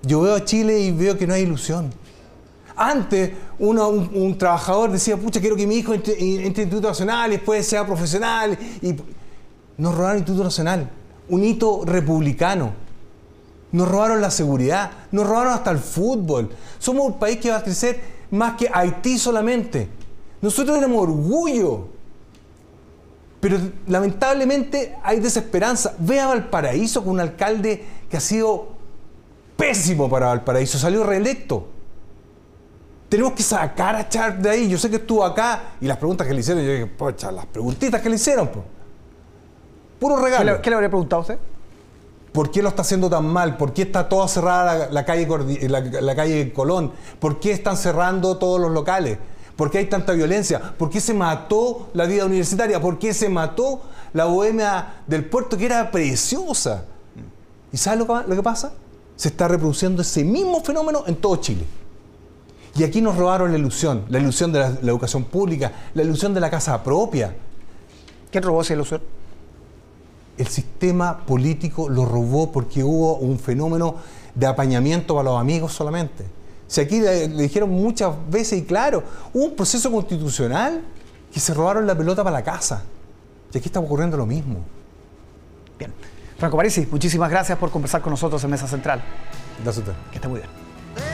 Yo 0.03 0.21
veo 0.21 0.35
a 0.35 0.43
Chile 0.43 0.79
y 0.79 0.91
veo 0.91 1.17
que 1.17 1.25
no 1.25 1.33
hay 1.33 1.43
ilusión. 1.43 1.89
Antes, 2.75 3.31
uno, 3.59 3.87
un, 3.89 4.37
trabajador 4.37 4.91
decía, 4.91 5.15
pucha, 5.15 5.39
quiero 5.39 5.55
que 5.55 5.65
mi 5.65 5.75
hijo 5.75 5.93
entre, 5.93 6.13
entre 6.13 6.63
Instituto 6.63 6.89
Nacional 6.89 7.31
y 7.31 7.37
después 7.37 7.65
sea 7.65 7.85
profesional. 7.85 8.57
Y 8.81 8.95
nos 9.77 9.95
robaron 9.95 10.17
el 10.17 10.19
Instituto 10.19 10.43
Nacional, 10.43 10.89
un 11.29 11.43
hito 11.43 11.83
republicano. 11.85 12.73
Nos 13.71 13.87
robaron 13.87 14.21
la 14.21 14.29
seguridad, 14.29 14.91
nos 15.11 15.25
robaron 15.25 15.53
hasta 15.53 15.71
el 15.71 15.79
fútbol. 15.79 16.49
Somos 16.79 17.05
un 17.05 17.17
país 17.17 17.37
que 17.37 17.49
va 17.49 17.57
a 17.57 17.63
crecer 17.63 18.01
más 18.31 18.57
que 18.57 18.69
Haití 18.71 19.17
solamente. 19.17 19.87
Nosotros 20.41 20.75
tenemos 20.75 21.01
orgullo. 21.01 21.87
Pero 23.39 23.57
lamentablemente 23.87 24.95
hay 25.03 25.19
desesperanza. 25.19 25.95
Ve 25.99 26.19
a 26.19 26.27
Valparaíso 26.27 27.03
con 27.03 27.13
un 27.13 27.19
alcalde 27.19 27.83
que 28.09 28.17
ha 28.17 28.19
sido 28.19 28.72
pésimo 29.55 30.09
para 30.09 30.27
Valparaíso, 30.27 30.77
salió 30.77 31.03
reelecto. 31.03 31.67
Tenemos 33.09 33.33
que 33.33 33.43
sacar 33.43 33.95
a 33.95 34.09
Char 34.09 34.39
de 34.41 34.49
ahí. 34.49 34.67
Yo 34.67 34.77
sé 34.77 34.89
que 34.89 34.95
estuvo 34.95 35.23
acá 35.23 35.75
y 35.79 35.85
las 35.85 35.97
preguntas 35.97 36.25
que 36.25 36.33
le 36.33 36.39
hicieron, 36.39 36.63
yo 36.63 36.71
dije, 36.71 36.87
pocha, 36.87 37.31
las 37.31 37.45
preguntitas 37.45 38.01
que 38.01 38.09
le 38.09 38.15
hicieron, 38.15 38.49
puro 39.99 40.17
regalo. 40.17 40.61
¿Qué 40.61 40.69
le, 40.69 40.75
habría 40.75 40.89
preguntado 40.89 41.21
usted? 41.21 41.37
¿Por 42.31 42.49
qué 42.49 42.63
lo 42.63 42.69
está 42.69 42.81
haciendo 42.81 43.11
tan 43.11 43.25
mal? 43.27 43.57
¿Por 43.57 43.71
qué 43.71 43.83
está 43.83 44.09
toda 44.09 44.27
cerrada 44.27 44.89
la, 44.89 45.05
calle, 45.05 45.27
la, 45.69 46.15
calle 46.15 46.51
Colón? 46.51 46.91
¿Por 47.19 47.39
qué 47.39 47.51
están 47.51 47.77
cerrando 47.77 48.37
todos 48.37 48.59
los 48.59 48.71
locales? 48.71 49.19
¿Por 49.55 49.69
qué 49.69 49.77
hay 49.77 49.85
tanta 49.85 50.13
violencia? 50.13 50.59
¿Por 50.75 50.89
qué 50.89 50.99
se 50.99 51.13
mató 51.13 51.89
la 51.93 52.05
vida 52.05 52.25
universitaria? 52.25 52.81
¿Por 52.81 52.97
qué 52.97 53.13
se 53.13 53.29
mató 53.29 53.83
la 54.13 54.25
bohemia 54.25 55.03
del 55.05 55.25
puerto 55.25 55.55
que 55.55 55.67
era 55.67 55.91
preciosa? 55.91 56.85
¿Y 57.71 57.77
sabes 57.77 58.07
lo 58.07 58.35
que 58.35 58.43
pasa? 58.43 58.73
Se 59.15 59.29
está 59.29 59.47
reproduciendo 59.47 60.01
ese 60.01 60.23
mismo 60.23 60.63
fenómeno 60.63 61.03
en 61.07 61.15
todo 61.15 61.35
Chile. 61.37 61.65
Y 62.75 62.83
aquí 62.83 63.01
nos 63.01 63.15
robaron 63.15 63.51
la 63.51 63.57
ilusión, 63.57 64.05
la 64.09 64.19
ilusión 64.19 64.51
de 64.51 64.59
la, 64.59 64.67
educación 64.67 65.25
pública, 65.25 65.71
la 65.93 66.01
ilusión 66.01 66.33
de 66.33 66.39
la 66.39 66.49
casa 66.49 66.81
propia. 66.83 67.35
¿Quién 68.31 68.43
robó 68.43 68.61
esa 68.61 68.73
ilusión? 68.73 69.01
El 70.37 70.47
sistema 70.47 71.23
político 71.25 71.87
lo 71.87 72.05
robó 72.05 72.51
porque 72.51 72.83
hubo 72.83 73.17
un 73.17 73.37
fenómeno 73.37 73.97
de 74.33 74.47
apañamiento 74.47 75.13
para 75.13 75.29
los 75.29 75.39
amigos 75.39 75.73
solamente. 75.73 76.25
Si 76.65 76.81
aquí 76.81 76.99
le, 76.99 77.27
le 77.27 77.43
dijeron 77.43 77.69
muchas 77.69 78.15
veces 78.31 78.57
y 78.59 78.63
claro, 78.63 79.03
hubo 79.33 79.45
un 79.45 79.55
proceso 79.55 79.91
constitucional 79.91 80.81
que 81.31 81.39
se 81.39 81.53
robaron 81.53 81.85
la 81.85 81.95
pelota 81.95 82.23
para 82.23 82.37
la 82.37 82.43
casa. 82.43 82.83
Y 83.53 83.57
aquí 83.59 83.67
está 83.67 83.79
ocurriendo 83.79 84.17
lo 84.17 84.25
mismo. 84.25 84.63
Bien. 85.77 85.93
Franco 86.43 86.57
Parisi, 86.57 86.85
muchísimas 86.91 87.29
gracias 87.29 87.57
por 87.57 87.71
conversar 87.71 88.01
con 88.01 88.11
nosotros 88.11 88.43
en 88.43 88.49
Mesa 88.49 88.67
Central. 88.67 89.01
Gracias 89.63 89.77
a 89.77 89.91
usted. 89.91 90.03
Que 90.11 90.17
esté 90.17 90.27
muy 90.27 90.41
bien. 90.41 90.62